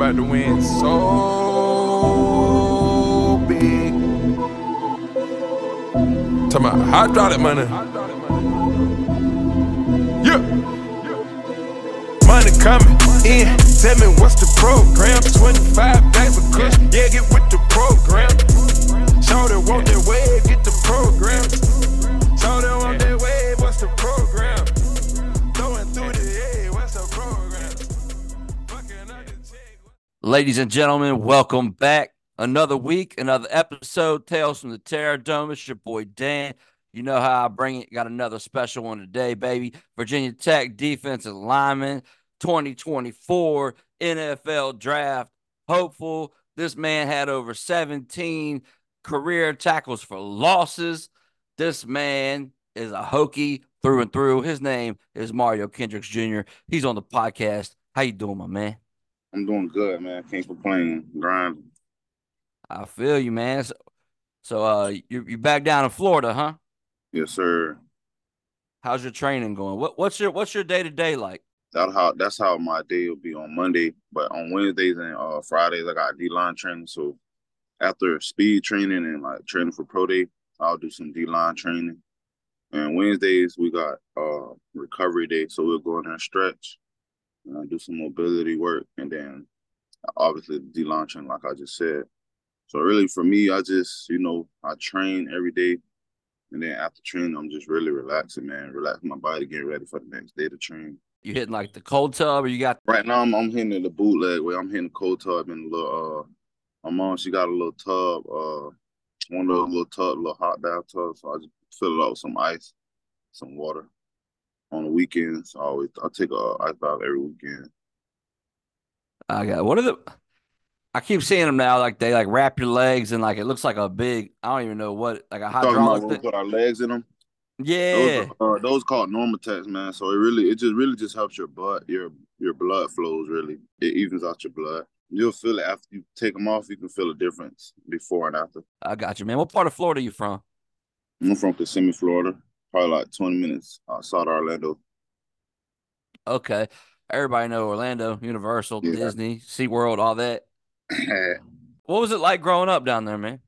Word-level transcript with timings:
about 0.00 0.16
to 0.16 0.22
win 0.22 0.62
so 0.62 0.88
big. 3.46 3.92
Talking 6.50 6.66
about 6.66 6.80
hydraulic 6.88 7.38
money. 7.38 7.66
Yeah. 10.24 10.38
Money 12.26 12.50
coming 12.62 12.96
in. 13.26 13.44
Tell 13.82 13.96
me 14.00 14.08
what's 14.16 14.40
the 14.40 14.48
program? 14.56 15.20
25 15.20 16.12
bags 16.14 16.38
of 16.38 16.44
kush. 16.50 16.78
Yeah, 16.94 17.08
get 17.08 17.28
with 17.28 17.50
the 17.50 17.58
program. 17.68 18.30
Show 19.20 19.48
them 19.48 19.66
want 19.66 19.84
that 19.88 20.00
wave, 20.08 20.44
get 20.44 20.64
the 20.64 20.72
program. 20.82 21.59
Ladies 30.30 30.58
and 30.58 30.70
gentlemen, 30.70 31.24
welcome 31.24 31.72
back. 31.72 32.14
Another 32.38 32.76
week, 32.76 33.16
another 33.18 33.48
episode. 33.50 34.28
Tales 34.28 34.60
from 34.60 34.70
the 34.70 34.78
Terrordome. 34.78 35.50
It's 35.50 35.66
your 35.66 35.74
boy 35.74 36.04
Dan. 36.04 36.54
You 36.92 37.02
know 37.02 37.20
how 37.20 37.46
I 37.46 37.48
bring 37.48 37.82
it. 37.82 37.92
Got 37.92 38.06
another 38.06 38.38
special 38.38 38.84
one 38.84 39.00
today, 39.00 39.34
baby. 39.34 39.74
Virginia 39.96 40.30
Tech 40.30 40.76
defensive 40.76 41.34
lineman, 41.34 42.04
2024 42.38 43.74
NFL 44.00 44.78
draft 44.78 45.32
hopeful. 45.66 46.32
This 46.56 46.76
man 46.76 47.08
had 47.08 47.28
over 47.28 47.52
17 47.52 48.62
career 49.02 49.52
tackles 49.52 50.00
for 50.00 50.20
losses. 50.20 51.08
This 51.58 51.84
man 51.84 52.52
is 52.76 52.92
a 52.92 53.02
Hokie 53.02 53.62
through 53.82 54.02
and 54.02 54.12
through. 54.12 54.42
His 54.42 54.60
name 54.60 54.96
is 55.12 55.32
Mario 55.32 55.66
Kendricks 55.66 56.06
Jr. 56.06 56.42
He's 56.68 56.84
on 56.84 56.94
the 56.94 57.02
podcast. 57.02 57.74
How 57.96 58.02
you 58.02 58.12
doing, 58.12 58.38
my 58.38 58.46
man? 58.46 58.76
I'm 59.32 59.46
doing 59.46 59.68
good, 59.68 60.00
man. 60.00 60.24
Can't 60.24 60.46
complain. 60.46 61.06
Grind. 61.18 61.62
I 62.68 62.84
feel 62.84 63.18
you, 63.18 63.32
man. 63.32 63.64
So, 63.64 63.74
so 64.42 64.64
uh, 64.64 64.88
you 65.08 65.24
you 65.26 65.38
back 65.38 65.64
down 65.64 65.84
in 65.84 65.90
Florida, 65.90 66.32
huh? 66.32 66.54
Yes, 67.12 67.30
sir. 67.32 67.78
How's 68.82 69.02
your 69.02 69.12
training 69.12 69.54
going? 69.54 69.78
What 69.78 69.98
what's 69.98 70.18
your 70.18 70.30
what's 70.30 70.54
your 70.54 70.64
day 70.64 70.82
to 70.82 70.90
day 70.90 71.16
like? 71.16 71.42
That 71.72 71.92
how 71.92 72.12
that's 72.12 72.38
how 72.38 72.56
my 72.58 72.82
day 72.88 73.08
will 73.08 73.16
be 73.16 73.34
on 73.34 73.54
Monday. 73.54 73.92
But 74.12 74.30
on 74.32 74.52
Wednesdays 74.52 74.96
and 74.96 75.14
uh, 75.14 75.40
Fridays, 75.42 75.86
I 75.88 75.94
got 75.94 76.18
D 76.18 76.28
line 76.28 76.54
training. 76.54 76.86
So 76.86 77.18
after 77.80 78.20
speed 78.20 78.64
training 78.64 79.04
and 79.04 79.22
like 79.22 79.46
training 79.46 79.72
for 79.72 79.84
pro 79.84 80.06
day, 80.06 80.26
I'll 80.58 80.78
do 80.78 80.90
some 80.90 81.12
D 81.12 81.26
line 81.26 81.54
training. 81.54 81.98
And 82.72 82.96
Wednesdays 82.96 83.56
we 83.58 83.70
got 83.70 83.98
uh 84.16 84.54
recovery 84.74 85.26
day, 85.26 85.46
so 85.48 85.64
we'll 85.64 85.78
go 85.78 85.98
in 85.98 86.04
there 86.04 86.12
and 86.12 86.20
stretch, 86.20 86.78
and 87.46 87.70
do 87.70 87.78
some 87.78 87.98
mobility 87.98 88.56
work, 88.56 88.84
and 88.98 89.10
then 89.10 89.46
obviously 90.16 90.58
D 90.58 90.84
line 90.84 91.06
training, 91.06 91.28
like 91.28 91.44
I 91.44 91.54
just 91.54 91.76
said. 91.76 92.04
So 92.66 92.78
really, 92.78 93.08
for 93.08 93.24
me, 93.24 93.50
I 93.50 93.62
just 93.62 94.08
you 94.08 94.18
know 94.18 94.48
I 94.64 94.74
train 94.80 95.30
every 95.34 95.52
day, 95.52 95.78
and 96.52 96.62
then 96.62 96.72
after 96.72 97.00
training, 97.04 97.36
I'm 97.36 97.50
just 97.50 97.68
really 97.68 97.90
relaxing, 97.90 98.46
man, 98.46 98.72
relaxing 98.72 99.08
my 99.08 99.16
body, 99.16 99.46
getting 99.46 99.66
ready 99.66 99.84
for 99.86 100.00
the 100.00 100.06
next 100.08 100.36
day 100.36 100.48
to 100.48 100.56
train. 100.56 100.98
You 101.22 101.34
hitting 101.34 101.52
like 101.52 101.72
the 101.72 101.80
cold 101.80 102.14
tub, 102.14 102.44
or 102.44 102.48
you 102.48 102.58
got 102.58 102.78
Right 102.86 103.04
now, 103.04 103.20
I'm, 103.20 103.34
I'm 103.34 103.50
hitting 103.50 103.82
the 103.82 103.90
bootleg 103.90 104.40
way. 104.40 104.54
I'm 104.54 104.70
hitting 104.70 104.84
the 104.84 104.90
cold 104.90 105.20
tub 105.20 105.50
and 105.50 105.66
a 105.66 105.76
little. 105.76 106.20
Uh, 106.20 106.28
my 106.84 106.90
mom, 106.90 107.16
she 107.18 107.30
got 107.30 107.48
a 107.48 107.52
little 107.52 107.72
tub, 107.72 108.22
uh, 108.26 108.70
one 109.28 109.50
of 109.50 109.56
those 109.56 109.68
little 109.68 109.84
tub, 109.86 110.16
little 110.16 110.34
hot 110.34 110.62
bath 110.62 110.84
tubs. 110.90 111.20
So 111.20 111.34
I 111.34 111.36
just 111.36 111.50
fill 111.78 112.00
it 112.00 112.02
up 112.02 112.10
with 112.10 112.18
some 112.18 112.38
ice, 112.38 112.72
some 113.32 113.54
water. 113.56 113.86
On 114.72 114.84
the 114.84 114.90
weekends, 114.90 115.54
I 115.56 115.60
always 115.60 115.90
I 116.02 116.08
take 116.12 116.30
a 116.30 116.54
ice 116.60 116.74
bath 116.80 117.00
every 117.04 117.18
weekend. 117.18 117.68
I 119.28 119.46
got 119.46 119.64
what 119.64 119.78
are 119.78 119.82
the 119.82 119.98
I 120.92 121.00
keep 121.00 121.22
seeing 121.22 121.46
them 121.46 121.56
now, 121.56 121.78
like 121.78 121.98
they 121.98 122.12
like 122.12 122.26
wrap 122.28 122.58
your 122.58 122.68
legs 122.68 123.12
and 123.12 123.22
like 123.22 123.38
it 123.38 123.44
looks 123.44 123.64
like 123.64 123.76
a 123.76 123.88
big 123.88 124.32
I 124.42 124.56
don't 124.56 124.66
even 124.66 124.78
know 124.78 124.92
what 124.92 125.26
like 125.30 125.40
a 125.40 125.50
Talking 125.50 125.68
hydraulic 125.70 126.08
thing. 126.10 126.20
put 126.20 126.34
our 126.34 126.44
legs 126.44 126.80
in 126.80 126.90
them. 126.90 127.04
Yeah. 127.62 127.94
Those 127.94 128.28
are, 128.40 128.56
uh, 128.56 128.58
those 128.60 128.82
called 128.84 129.10
NormaTecs, 129.10 129.66
man. 129.66 129.92
So 129.92 130.10
it 130.10 130.16
really, 130.16 130.48
it 130.50 130.58
just 130.58 130.74
really 130.74 130.96
just 130.96 131.14
helps 131.14 131.36
your 131.36 131.46
blood, 131.46 131.84
your 131.88 132.10
your 132.38 132.54
blood 132.54 132.90
flows. 132.90 133.28
Really, 133.28 133.58
it 133.80 133.94
evens 133.96 134.24
out 134.24 134.42
your 134.42 134.52
blood. 134.52 134.84
You'll 135.10 135.32
feel 135.32 135.58
it 135.58 135.66
after 135.66 135.88
you 135.90 136.04
take 136.16 136.34
them 136.34 136.48
off. 136.48 136.68
You 136.70 136.76
can 136.76 136.88
feel 136.88 137.10
a 137.10 137.14
difference 137.14 137.72
before 137.88 138.28
and 138.28 138.36
after. 138.36 138.62
I 138.82 138.94
got 138.94 139.20
you, 139.20 139.26
man. 139.26 139.38
What 139.38 139.52
part 139.52 139.66
of 139.66 139.74
Florida 139.74 140.00
you 140.00 140.10
from? 140.10 140.40
I'm 141.22 141.34
from 141.36 141.52
Kissimmee, 141.54 141.92
Florida. 141.92 142.38
Probably 142.72 142.90
like 142.90 143.12
20 143.16 143.36
minutes 143.36 143.80
outside 143.88 144.26
Orlando. 144.28 144.78
Okay. 146.26 146.68
Everybody 147.10 147.48
know 147.48 147.68
Orlando, 147.68 148.18
Universal, 148.22 148.82
Yeah. 148.84 148.92
Disney, 148.92 149.38
SeaWorld, 149.40 149.98
all 149.98 150.14
that. 150.16 150.46
What 151.84 152.00
was 152.00 152.12
it 152.12 152.18
like 152.20 152.40
growing 152.40 152.68
up 152.68 152.84
down 152.84 153.04
there, 153.04 153.18
man? 153.18 153.40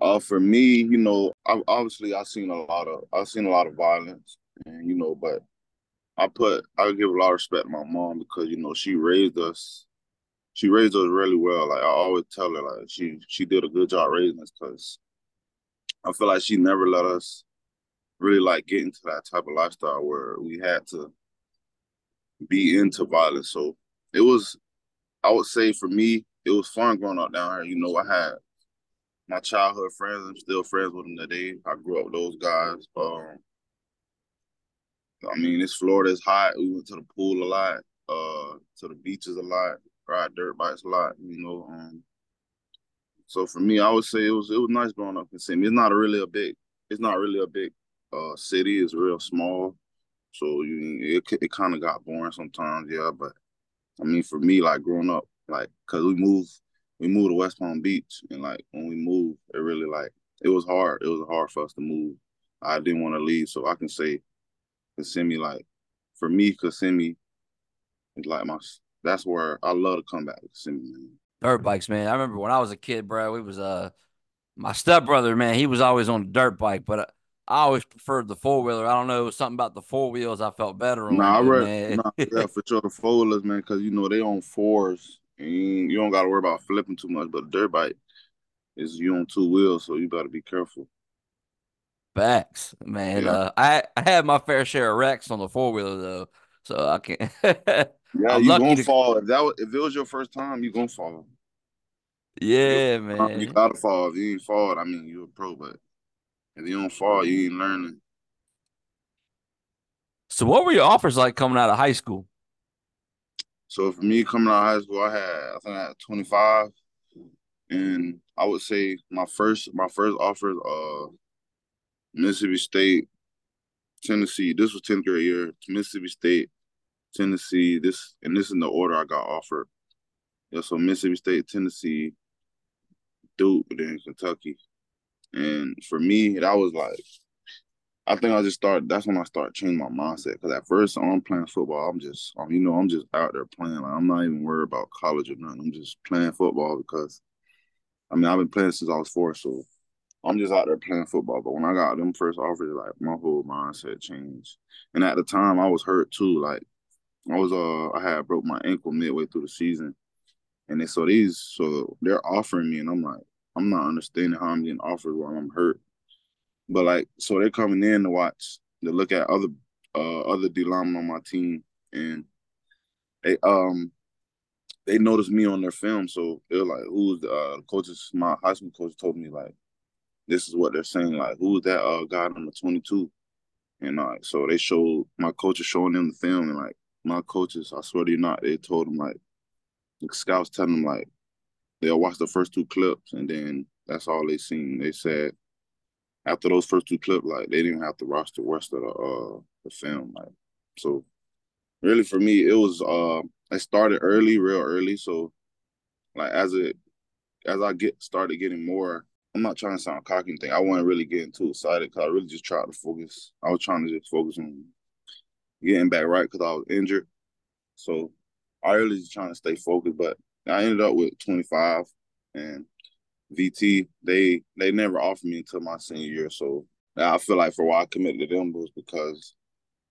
uh, 0.00 0.18
for 0.20 0.38
me, 0.38 0.60
you 0.82 0.96
know, 0.96 1.32
I, 1.46 1.60
obviously 1.66 2.14
I've 2.14 2.28
seen 2.28 2.50
a 2.50 2.62
lot 2.64 2.86
of 2.88 3.04
I've 3.12 3.28
seen 3.28 3.46
a 3.46 3.50
lot 3.50 3.66
of 3.66 3.74
violence, 3.74 4.36
and 4.66 4.88
you 4.88 4.94
know, 4.96 5.14
but 5.14 5.42
I 6.18 6.28
put 6.28 6.64
I 6.78 6.92
give 6.92 7.10
a 7.10 7.12
lot 7.18 7.28
of 7.28 7.34
respect 7.34 7.64
to 7.64 7.70
my 7.70 7.84
mom 7.84 8.18
because 8.20 8.48
you 8.48 8.56
know 8.58 8.74
she 8.74 8.94
raised 8.96 9.38
us. 9.38 9.86
She 10.54 10.68
raised 10.68 10.96
us 10.96 11.08
really 11.08 11.36
well. 11.36 11.68
Like 11.68 11.82
I 11.82 11.86
always 11.86 12.24
tell 12.32 12.54
her, 12.54 12.62
like 12.62 12.88
she 12.90 13.20
she 13.28 13.46
did 13.46 13.64
a 13.64 13.68
good 13.68 13.90
job 13.90 14.10
raising 14.12 14.42
us 14.42 14.52
because 14.58 14.98
I 16.04 16.12
feel 16.12 16.26
like 16.28 16.42
she 16.42 16.56
never 16.56 16.88
let 16.88 17.04
us 17.04 17.44
really 18.20 18.40
like 18.40 18.66
getting 18.66 18.92
to 18.92 19.00
that 19.04 19.22
type 19.30 19.44
of 19.46 19.54
lifestyle 19.54 20.04
where 20.04 20.36
we 20.40 20.58
had 20.58 20.86
to 20.88 21.12
be 22.48 22.78
into 22.78 23.04
violence. 23.04 23.50
So 23.50 23.76
it 24.12 24.20
was, 24.20 24.56
I 25.22 25.30
would 25.30 25.46
say 25.46 25.72
for 25.72 25.88
me, 25.88 26.24
it 26.44 26.50
was 26.50 26.68
fun 26.68 26.96
growing 26.96 27.18
up 27.18 27.32
down 27.32 27.62
here. 27.62 27.70
You 27.70 27.76
know, 27.78 27.96
I 27.96 28.06
had 28.06 28.32
my 29.28 29.40
childhood 29.40 29.92
friends. 29.96 30.26
I'm 30.26 30.36
still 30.36 30.64
friends 30.64 30.92
with 30.92 31.04
them 31.04 31.16
today. 31.16 31.54
I 31.66 31.74
grew 31.82 32.00
up 32.00 32.06
with 32.06 32.14
those 32.14 32.36
guys. 32.36 32.86
Um, 32.96 33.36
I 35.30 35.36
mean, 35.36 35.60
it's 35.60 35.76
Florida. 35.76 36.12
It's 36.12 36.22
hot. 36.22 36.54
We 36.56 36.72
went 36.72 36.86
to 36.88 36.96
the 36.96 37.06
pool 37.14 37.42
a 37.42 37.44
lot, 37.46 37.78
uh, 38.08 38.58
to 38.78 38.88
the 38.88 38.94
beaches 38.94 39.36
a 39.36 39.42
lot, 39.42 39.76
ride 40.08 40.34
dirt 40.34 40.56
bikes 40.56 40.84
a 40.84 40.88
lot. 40.88 41.12
You 41.20 41.42
know, 41.42 41.66
um, 41.68 42.02
so 43.26 43.46
for 43.46 43.60
me, 43.60 43.80
I 43.80 43.90
would 43.90 44.04
say 44.04 44.26
it 44.26 44.30
was 44.30 44.50
it 44.50 44.58
was 44.58 44.70
nice 44.70 44.92
growing 44.92 45.16
up 45.16 45.28
in 45.32 45.38
Kissimmee. 45.38 45.66
It's 45.66 45.74
not 45.74 45.92
really 45.92 46.22
a 46.22 46.26
big. 46.26 46.54
It's 46.88 47.00
not 47.00 47.18
really 47.18 47.40
a 47.40 47.46
big 47.46 47.72
uh 48.12 48.36
city. 48.36 48.78
is 48.78 48.94
real 48.94 49.20
small. 49.20 49.76
So 50.32 50.62
you 50.62 50.98
it 51.02 51.24
it 51.42 51.50
kind 51.50 51.74
of 51.74 51.80
got 51.80 52.04
boring 52.04 52.32
sometimes, 52.32 52.88
yeah. 52.90 53.10
But 53.16 53.32
I 54.00 54.04
mean, 54.04 54.22
for 54.22 54.38
me, 54.38 54.60
like 54.60 54.82
growing 54.82 55.10
up, 55.10 55.26
like, 55.48 55.68
cause 55.86 56.04
we 56.04 56.14
moved, 56.14 56.50
we 57.00 57.08
moved 57.08 57.30
to 57.30 57.34
West 57.34 57.58
Palm 57.58 57.80
Beach, 57.80 58.22
and 58.30 58.42
like 58.42 58.64
when 58.72 58.88
we 58.88 58.96
moved, 58.96 59.38
it 59.54 59.58
really 59.58 59.86
like 59.86 60.12
it 60.42 60.48
was 60.48 60.64
hard. 60.64 61.02
It 61.02 61.08
was 61.08 61.26
hard 61.28 61.50
for 61.50 61.64
us 61.64 61.72
to 61.74 61.80
move. 61.80 62.16
I 62.62 62.78
didn't 62.80 63.02
want 63.02 63.14
to 63.14 63.20
leave, 63.20 63.48
so 63.48 63.66
I 63.66 63.74
can 63.74 63.88
say 63.88 64.20
Kissimmee, 64.96 65.36
like 65.38 65.64
for 66.18 66.28
me, 66.28 66.52
Kissimmee 66.52 67.16
is 68.16 68.26
like 68.26 68.44
my. 68.46 68.58
That's 69.04 69.24
where 69.24 69.58
I 69.62 69.72
love 69.72 69.98
to 69.98 70.04
come 70.10 70.24
back 70.24 70.40
to 70.40 70.48
Kissimmee. 70.48 70.92
Man. 70.92 71.10
Dirt 71.40 71.62
bikes, 71.62 71.88
man. 71.88 72.08
I 72.08 72.12
remember 72.12 72.38
when 72.38 72.50
I 72.50 72.58
was 72.58 72.72
a 72.72 72.76
kid, 72.76 73.06
bro. 73.06 73.32
We 73.32 73.40
was 73.40 73.58
uh 73.58 73.90
my 74.56 74.72
stepbrother, 74.72 75.36
man. 75.36 75.54
He 75.54 75.66
was 75.66 75.80
always 75.80 76.08
on 76.08 76.22
a 76.22 76.26
dirt 76.26 76.58
bike, 76.58 76.84
but 76.84 76.98
uh, 76.98 77.06
I 77.50 77.60
always 77.62 77.84
preferred 77.84 78.28
the 78.28 78.36
four 78.36 78.62
wheeler. 78.62 78.86
I 78.86 78.92
don't 78.92 79.06
know 79.06 79.30
something 79.30 79.54
about 79.54 79.74
the 79.74 79.80
four 79.82 80.10
wheels. 80.10 80.40
I 80.42 80.50
felt 80.50 80.78
better 80.78 81.08
on. 81.08 81.16
Nah, 81.16 81.38
I 81.38 81.40
read, 81.40 81.96
nah, 81.96 82.10
yeah, 82.18 82.46
for 82.46 82.62
sure 82.66 82.82
the 82.82 82.90
four 82.90 83.24
wheelers, 83.24 83.42
man, 83.42 83.60
because 83.60 83.80
you 83.80 83.90
know 83.90 84.06
they 84.08 84.20
on 84.20 84.42
fours, 84.42 85.18
and 85.38 85.90
you 85.90 85.96
don't 85.96 86.10
got 86.10 86.22
to 86.24 86.28
worry 86.28 86.40
about 86.40 86.62
flipping 86.62 86.96
too 86.96 87.08
much. 87.08 87.30
But 87.30 87.44
a 87.44 87.46
dirt 87.48 87.68
bike 87.72 87.96
is 88.76 88.98
you 88.98 89.16
on 89.16 89.24
two 89.26 89.50
wheels, 89.50 89.86
so 89.86 89.96
you 89.96 90.08
got 90.08 90.24
to 90.24 90.28
be 90.28 90.42
careful. 90.42 90.86
Facts, 92.14 92.74
man. 92.84 93.24
Yeah. 93.24 93.30
Uh, 93.30 93.50
I 93.56 93.82
I 93.96 94.02
had 94.08 94.26
my 94.26 94.38
fair 94.38 94.64
share 94.64 94.90
of 94.90 94.98
wrecks 94.98 95.30
on 95.30 95.38
the 95.38 95.48
four 95.48 95.72
wheeler 95.72 95.96
though, 95.96 96.28
so 96.64 96.76
I 96.88 96.98
can't. 96.98 97.30
Yeah, 98.18 98.36
I'm 98.36 98.42
you 98.42 98.48
gonna 98.48 98.74
to- 98.76 98.82
fall. 98.84 99.18
If 99.18 99.26
that 99.26 99.42
was, 99.44 99.54
if 99.58 99.72
it 99.72 99.78
was 99.78 99.94
your 99.94 100.06
first 100.06 100.32
time, 100.32 100.64
you 100.64 100.72
gonna 100.72 100.88
fall. 100.88 101.26
yeah, 102.40 102.94
You 102.96 103.02
man. 103.02 103.40
You 103.40 103.46
gotta 103.52 103.74
fall. 103.74 104.08
If 104.08 104.16
you 104.16 104.32
ain't 104.32 104.42
fall, 104.42 104.78
I 104.78 104.84
mean 104.84 105.06
you're 105.06 105.24
a 105.24 105.28
pro, 105.28 105.54
but 105.54 105.76
if 106.58 106.66
you 106.66 106.80
don't 106.80 106.92
fall, 106.92 107.24
you 107.24 107.46
ain't 107.46 107.54
learning. 107.54 108.00
So, 110.28 110.44
what 110.44 110.64
were 110.64 110.72
your 110.72 110.84
offers 110.84 111.16
like 111.16 111.36
coming 111.36 111.58
out 111.58 111.70
of 111.70 111.76
high 111.76 111.92
school? 111.92 112.26
So 113.68 113.92
for 113.92 114.02
me 114.02 114.24
coming 114.24 114.48
out 114.48 114.62
of 114.62 114.64
high 114.64 114.80
school, 114.80 115.02
I 115.02 115.12
had 115.12 115.20
I 115.20 115.58
think 115.62 115.76
I 115.76 115.82
had 115.88 115.98
25. 115.98 116.68
And 117.70 118.20
I 118.36 118.46
would 118.46 118.62
say 118.62 118.96
my 119.10 119.26
first 119.26 119.68
my 119.74 119.88
first 119.88 120.16
offers 120.18 120.56
uh 120.66 121.06
Mississippi 122.14 122.56
State, 122.56 123.08
Tennessee. 124.02 124.54
This 124.54 124.72
was 124.72 124.82
10th 124.82 125.04
grade 125.04 125.24
year. 125.24 125.52
Mississippi 125.68 126.08
State, 126.08 126.50
Tennessee, 127.14 127.78
this 127.78 128.14
and 128.22 128.34
this 128.34 128.46
is 128.46 128.52
in 128.52 128.60
the 128.60 128.68
order 128.68 128.96
I 128.96 129.04
got 129.04 129.28
offered. 129.28 129.68
Yeah, 130.50 130.62
so 130.62 130.78
Mississippi 130.78 131.16
State, 131.16 131.48
Tennessee, 131.48 132.14
Duke, 133.36 133.66
then 133.76 133.98
Kentucky. 134.02 134.56
And 135.32 135.76
for 135.88 135.98
me, 135.98 136.38
that 136.38 136.56
was 136.56 136.72
like 136.72 136.98
I 138.08 138.16
think 138.16 138.32
I 138.32 138.40
just 138.40 138.56
started. 138.56 138.88
That's 138.88 139.06
when 139.06 139.18
I 139.18 139.24
started 139.24 139.52
changing 139.54 139.76
my 139.76 139.88
mindset. 139.88 140.32
Because 140.40 140.52
at 140.52 140.66
first, 140.66 140.96
I'm 140.96 141.20
playing 141.20 141.46
football. 141.46 141.90
I'm 141.90 142.00
just, 142.00 142.32
um, 142.38 142.50
you 142.50 142.58
know, 142.58 142.74
I'm 142.74 142.88
just 142.88 143.06
out 143.12 143.34
there 143.34 143.44
playing. 143.44 143.74
Like 143.74 143.92
I'm 143.92 144.06
not 144.06 144.22
even 144.22 144.42
worried 144.42 144.64
about 144.64 144.88
college 144.90 145.30
or 145.30 145.34
nothing. 145.36 145.60
I'm 145.60 145.72
just 145.72 145.98
playing 146.06 146.32
football 146.32 146.78
because, 146.78 147.20
I 148.10 148.14
mean, 148.14 148.24
I've 148.24 148.38
been 148.38 148.48
playing 148.48 148.72
since 148.72 148.90
I 148.90 148.96
was 148.96 149.10
four, 149.10 149.34
so 149.34 149.62
I'm 150.24 150.38
just 150.38 150.54
out 150.54 150.66
there 150.66 150.78
playing 150.78 151.04
football. 151.04 151.42
But 151.42 151.52
when 151.52 151.66
I 151.66 151.74
got 151.74 151.98
them 151.98 152.14
first 152.14 152.38
offers, 152.38 152.74
like 152.74 152.92
my 152.98 153.12
whole 153.12 153.44
mindset 153.44 154.00
changed. 154.00 154.56
And 154.94 155.04
at 155.04 155.16
the 155.16 155.22
time, 155.22 155.60
I 155.60 155.68
was 155.68 155.82
hurt 155.82 156.10
too. 156.10 156.40
Like 156.40 156.62
I 157.30 157.36
was, 157.36 157.52
uh, 157.52 157.90
I 157.90 158.00
had 158.00 158.26
broke 158.26 158.44
my 158.44 158.58
ankle 158.64 158.92
midway 158.92 159.26
through 159.26 159.42
the 159.42 159.48
season, 159.48 159.94
and 160.70 160.80
they 160.80 160.86
so 160.86 161.04
these, 161.04 161.38
so 161.38 161.98
they're 162.00 162.26
offering 162.26 162.70
me, 162.70 162.78
and 162.78 162.88
I'm 162.88 163.02
like, 163.02 163.20
I'm 163.58 163.70
not 163.70 163.86
understanding 163.86 164.38
how 164.38 164.46
I'm 164.46 164.62
getting 164.62 164.80
offered 164.80 165.14
while 165.14 165.36
I'm 165.36 165.50
hurt. 165.50 165.80
But 166.68 166.84
like, 166.84 167.08
so 167.18 167.38
they're 167.38 167.50
coming 167.50 167.82
in 167.82 168.04
to 168.04 168.10
watch, 168.10 168.58
to 168.84 168.90
look 168.92 169.12
at 169.12 169.28
other 169.28 169.48
uh 169.94 170.20
other 170.20 170.48
D 170.48 170.64
linemen 170.64 170.96
on 170.96 171.06
my 171.06 171.18
team, 171.24 171.64
and 171.92 172.24
they 173.22 173.36
um 173.42 173.90
they 174.86 174.98
noticed 174.98 175.30
me 175.30 175.44
on 175.46 175.60
their 175.60 175.70
film. 175.70 176.08
So 176.08 176.40
they're 176.48 176.64
like, 176.64 176.84
"Who's 176.88 177.20
the 177.20 177.32
uh, 177.32 177.60
coaches?" 177.62 178.10
My 178.14 178.36
high 178.42 178.54
school 178.54 178.70
coach 178.70 178.96
told 178.96 179.16
me 179.16 179.28
like, 179.28 179.54
"This 180.26 180.48
is 180.48 180.56
what 180.56 180.72
they're 180.72 180.84
saying. 180.84 181.14
Like, 181.14 181.36
who's 181.38 181.62
that 181.62 181.82
uh 181.82 182.04
guy 182.04 182.28
number 182.28 182.52
22?" 182.52 183.10
And 183.80 184.00
uh, 184.00 184.16
so 184.22 184.46
they 184.46 184.56
showed 184.58 185.06
my 185.18 185.32
coaches 185.32 185.66
showing 185.66 185.92
them 185.92 186.08
the 186.08 186.14
film, 186.14 186.50
and 186.50 186.58
like 186.58 186.76
my 187.04 187.20
coaches, 187.26 187.72
I 187.76 187.80
swear 187.82 188.04
to 188.04 188.10
you 188.10 188.16
not, 188.18 188.42
they 188.42 188.56
told 188.56 188.86
them 188.86 188.96
like 188.96 189.16
the 190.00 190.08
scouts 190.12 190.50
telling 190.50 190.82
them 190.82 190.84
like 190.84 191.08
they'll 191.80 192.00
watch 192.00 192.18
the 192.18 192.26
first 192.26 192.52
two 192.52 192.66
clips, 192.66 193.12
and 193.12 193.28
then 193.28 193.66
that's 193.86 194.08
all 194.08 194.26
they 194.26 194.38
seen. 194.38 194.78
They 194.78 194.92
said 194.92 195.32
after 196.26 196.48
those 196.48 196.66
first 196.66 196.86
two 196.86 196.98
clips, 196.98 197.24
like 197.24 197.48
they 197.48 197.62
didn't 197.62 197.82
have 197.82 197.96
to 197.98 198.04
watch 198.04 198.32
the 198.32 198.42
rest 198.42 198.72
of 198.72 198.82
the 198.82 198.88
uh 198.88 199.40
the 199.64 199.70
film. 199.70 200.12
Like 200.16 200.32
so 200.78 201.04
really 201.82 202.04
for 202.04 202.18
me 202.18 202.46
it 202.46 202.54
was 202.54 202.82
uh 202.82 203.22
I 203.50 203.58
started 203.58 204.00
early, 204.02 204.38
real 204.38 204.60
early. 204.60 204.96
So 204.96 205.32
like 206.14 206.32
as 206.32 206.54
it 206.54 206.76
as 207.46 207.62
I 207.62 207.72
get 207.72 208.02
started 208.02 208.36
getting 208.36 208.66
more, 208.66 209.04
I'm 209.34 209.42
not 209.42 209.56
trying 209.56 209.76
to 209.76 209.82
sound 209.82 210.04
cocky 210.04 210.36
thing. 210.36 210.52
I 210.52 210.58
wasn't 210.58 210.86
really 210.86 211.04
getting 211.04 211.32
too 211.32 211.50
excited 211.50 211.90
because 211.90 212.04
I 212.04 212.08
really 212.08 212.26
just 212.26 212.44
tried 212.44 212.66
to 212.66 212.72
focus. 212.72 213.32
I 213.42 213.50
was 213.50 213.60
trying 213.60 213.86
to 213.86 213.98
just 213.98 214.10
focus 214.10 214.38
on 214.38 214.64
getting 215.62 215.88
back 215.88 216.04
right 216.04 216.28
because 216.30 216.44
I 216.44 216.52
was 216.52 216.64
injured. 216.68 217.06
So 217.76 218.10
I 218.64 218.72
really 218.72 218.98
just 218.98 219.12
trying 219.12 219.30
to 219.30 219.34
stay 219.34 219.54
focused. 219.54 219.96
But 219.96 220.18
I 220.48 220.62
ended 220.64 220.80
up 220.80 220.94
with 220.94 221.18
25 221.18 221.84
and 222.34 222.64
VT, 223.36 223.88
they 224.02 224.42
they 224.56 224.72
never 224.72 225.00
offered 225.00 225.26
me 225.26 225.38
until 225.38 225.60
my 225.60 225.78
senior 225.78 226.06
year. 226.06 226.30
So 226.30 226.66
I 226.96 227.18
feel 227.18 227.36
like 227.36 227.54
for 227.54 227.64
why 227.64 227.82
I 227.82 227.86
committed 227.86 228.28
to 228.28 228.36
them 228.36 228.52
was 228.52 228.70
because 228.74 229.34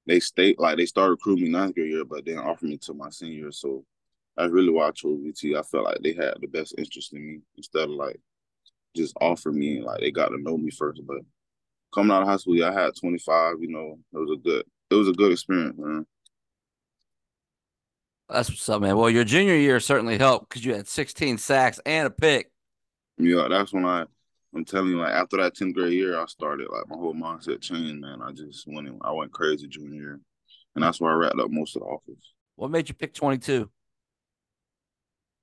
they 0.05 0.19
stayed 0.19 0.57
like 0.57 0.77
they 0.77 0.85
started 0.85 1.11
recruiting 1.11 1.45
me 1.45 1.51
ninth 1.51 1.75
grade 1.75 1.91
year, 1.91 2.05
but 2.05 2.25
didn't 2.25 2.45
offer 2.45 2.65
me 2.65 2.73
until 2.73 2.95
my 2.95 3.09
senior 3.09 3.35
year. 3.35 3.51
So 3.51 3.85
that's 4.35 4.51
really 4.51 4.71
why 4.71 4.87
I 4.87 4.91
chose 4.91 5.19
VT. 5.19 5.57
I 5.57 5.63
felt 5.63 5.85
like 5.85 5.99
they 6.01 6.13
had 6.13 6.35
the 6.39 6.47
best 6.47 6.75
interest 6.77 7.13
in 7.13 7.25
me 7.25 7.39
instead 7.55 7.83
of 7.83 7.91
like 7.91 8.19
just 8.95 9.15
offer 9.21 9.51
me 9.51 9.81
like 9.81 9.99
they 9.99 10.11
got 10.11 10.29
to 10.29 10.41
know 10.41 10.57
me 10.57 10.71
first. 10.71 11.01
But 11.05 11.21
coming 11.93 12.11
out 12.11 12.23
of 12.23 12.27
high 12.27 12.37
school, 12.37 12.55
yeah, 12.55 12.69
I 12.69 12.83
had 12.83 12.95
25. 12.99 13.55
You 13.59 13.69
know, 13.69 13.99
it 14.13 14.17
was 14.17 14.31
a 14.31 14.41
good 14.41 14.65
it 14.89 14.95
was 14.95 15.09
a 15.09 15.13
good 15.13 15.31
experience, 15.31 15.77
man. 15.77 16.05
That's 18.29 18.49
what's 18.49 18.67
up, 18.67 18.81
man. 18.81 18.97
Well, 18.97 19.09
your 19.09 19.23
junior 19.23 19.55
year 19.55 19.79
certainly 19.79 20.17
helped 20.17 20.49
because 20.49 20.65
you 20.65 20.73
had 20.73 20.87
16 20.87 21.37
sacks 21.37 21.79
and 21.85 22.07
a 22.07 22.09
pick. 22.09 22.51
Yeah, 23.17 23.47
that's 23.49 23.71
when 23.73 23.85
I 23.85 24.05
I'm 24.55 24.65
telling 24.65 24.89
you, 24.89 24.99
like 24.99 25.13
after 25.13 25.37
that 25.37 25.55
10th 25.55 25.73
grade 25.73 25.93
year, 25.93 26.19
I 26.19 26.25
started 26.25 26.67
like 26.71 26.87
my 26.87 26.95
whole 26.95 27.13
mindset 27.13 27.61
changed, 27.61 28.01
man. 28.01 28.21
I 28.21 28.31
just 28.31 28.65
went 28.67 28.87
in, 28.87 28.97
I 29.01 29.11
went 29.11 29.31
crazy 29.31 29.67
junior 29.67 30.01
year. 30.01 30.19
And 30.75 30.83
that's 30.83 31.01
where 31.01 31.11
I 31.11 31.15
wrapped 31.15 31.39
up 31.39 31.49
most 31.49 31.75
of 31.75 31.81
the 31.81 31.87
offers. 31.87 32.33
What 32.55 32.71
made 32.71 32.89
you 32.89 32.95
pick 32.95 33.13
22? 33.13 33.69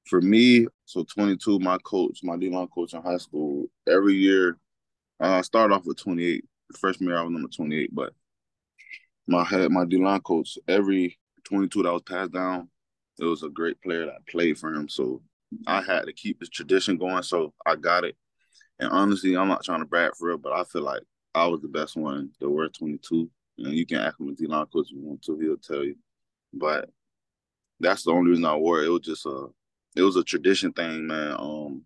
For 0.07 0.21
me, 0.21 0.67
so 0.85 1.05
22, 1.05 1.59
my 1.61 1.79
coach, 1.79 2.21
my 2.23 2.37
D 2.37 2.51
line 2.51 2.69
coach 2.69 2.93
in 2.93 3.03
high 3.03 3.17
school, 3.17 3.67
every 3.89 4.15
year, 4.15 4.59
uh, 5.21 5.35
I 5.35 5.41
started 5.41 5.75
off 5.75 5.87
with 5.87 5.99
28. 5.99 6.45
The 6.71 6.79
freshman 6.79 7.09
year, 7.09 7.19
I 7.19 7.23
was 7.23 7.33
number 7.33 7.49
28, 7.49 7.95
but 7.95 8.13
my 9.27 9.45
head, 9.45 9.71
my 9.71 9.85
D 9.85 9.97
line 9.97 10.21
coach, 10.21 10.59
every 10.69 11.19
22 11.45 11.83
that 11.83 11.93
was 11.93 12.03
passed 12.03 12.33
down, 12.33 12.69
it 13.19 13.25
was 13.25 13.43
a 13.43 13.49
great 13.49 13.81
player 13.81 14.07
that 14.07 14.27
played 14.27 14.59
for 14.59 14.73
him. 14.73 14.89
So 14.89 15.23
I 15.67 15.83
had 15.83 16.07
to 16.07 16.13
keep 16.13 16.41
the 16.41 16.47
tradition 16.47 16.97
going, 16.97 17.23
so 17.23 17.53
I 17.65 17.77
got 17.77 18.05
it. 18.05 18.17
And 18.81 18.91
honestly, 18.91 19.37
I'm 19.37 19.49
not 19.49 19.65
trying 19.65 19.81
to 19.81 19.87
brag 19.87 20.13
for 20.17 20.29
real, 20.29 20.39
but 20.39 20.53
I 20.53 20.65
feel 20.65 20.83
like 20.83 21.03
I 21.35 21.47
was 21.47 21.61
the 21.61 21.69
best 21.69 21.97
one 21.97 22.31
to 22.41 22.51
wear 22.51 22.69
22. 22.69 23.31
You 23.57 23.65
know, 23.65 23.71
you 23.71 23.87
can 23.87 23.99
ask 23.99 24.19
him 24.19 24.29
a 24.29 24.33
D-line 24.33 24.67
coach 24.67 24.87
if 24.91 24.97
you 24.97 25.03
want 25.03 25.23
to, 25.23 25.39
he'll 25.39 25.57
tell 25.57 25.85
you. 25.85 25.97
But 26.53 26.91
that's 27.79 28.05
the 28.05 28.11
only 28.11 28.31
reason 28.31 28.45
I 28.45 28.57
wore 28.57 28.83
it. 28.83 28.87
It 28.87 28.91
was 28.91 29.03
just 29.03 29.27
a, 29.27 29.47
it 29.97 30.03
was 30.03 30.17
a 30.17 30.25
tradition 30.25 30.73
thing, 30.73 31.07
man. 31.07 31.37
Um, 31.39 31.83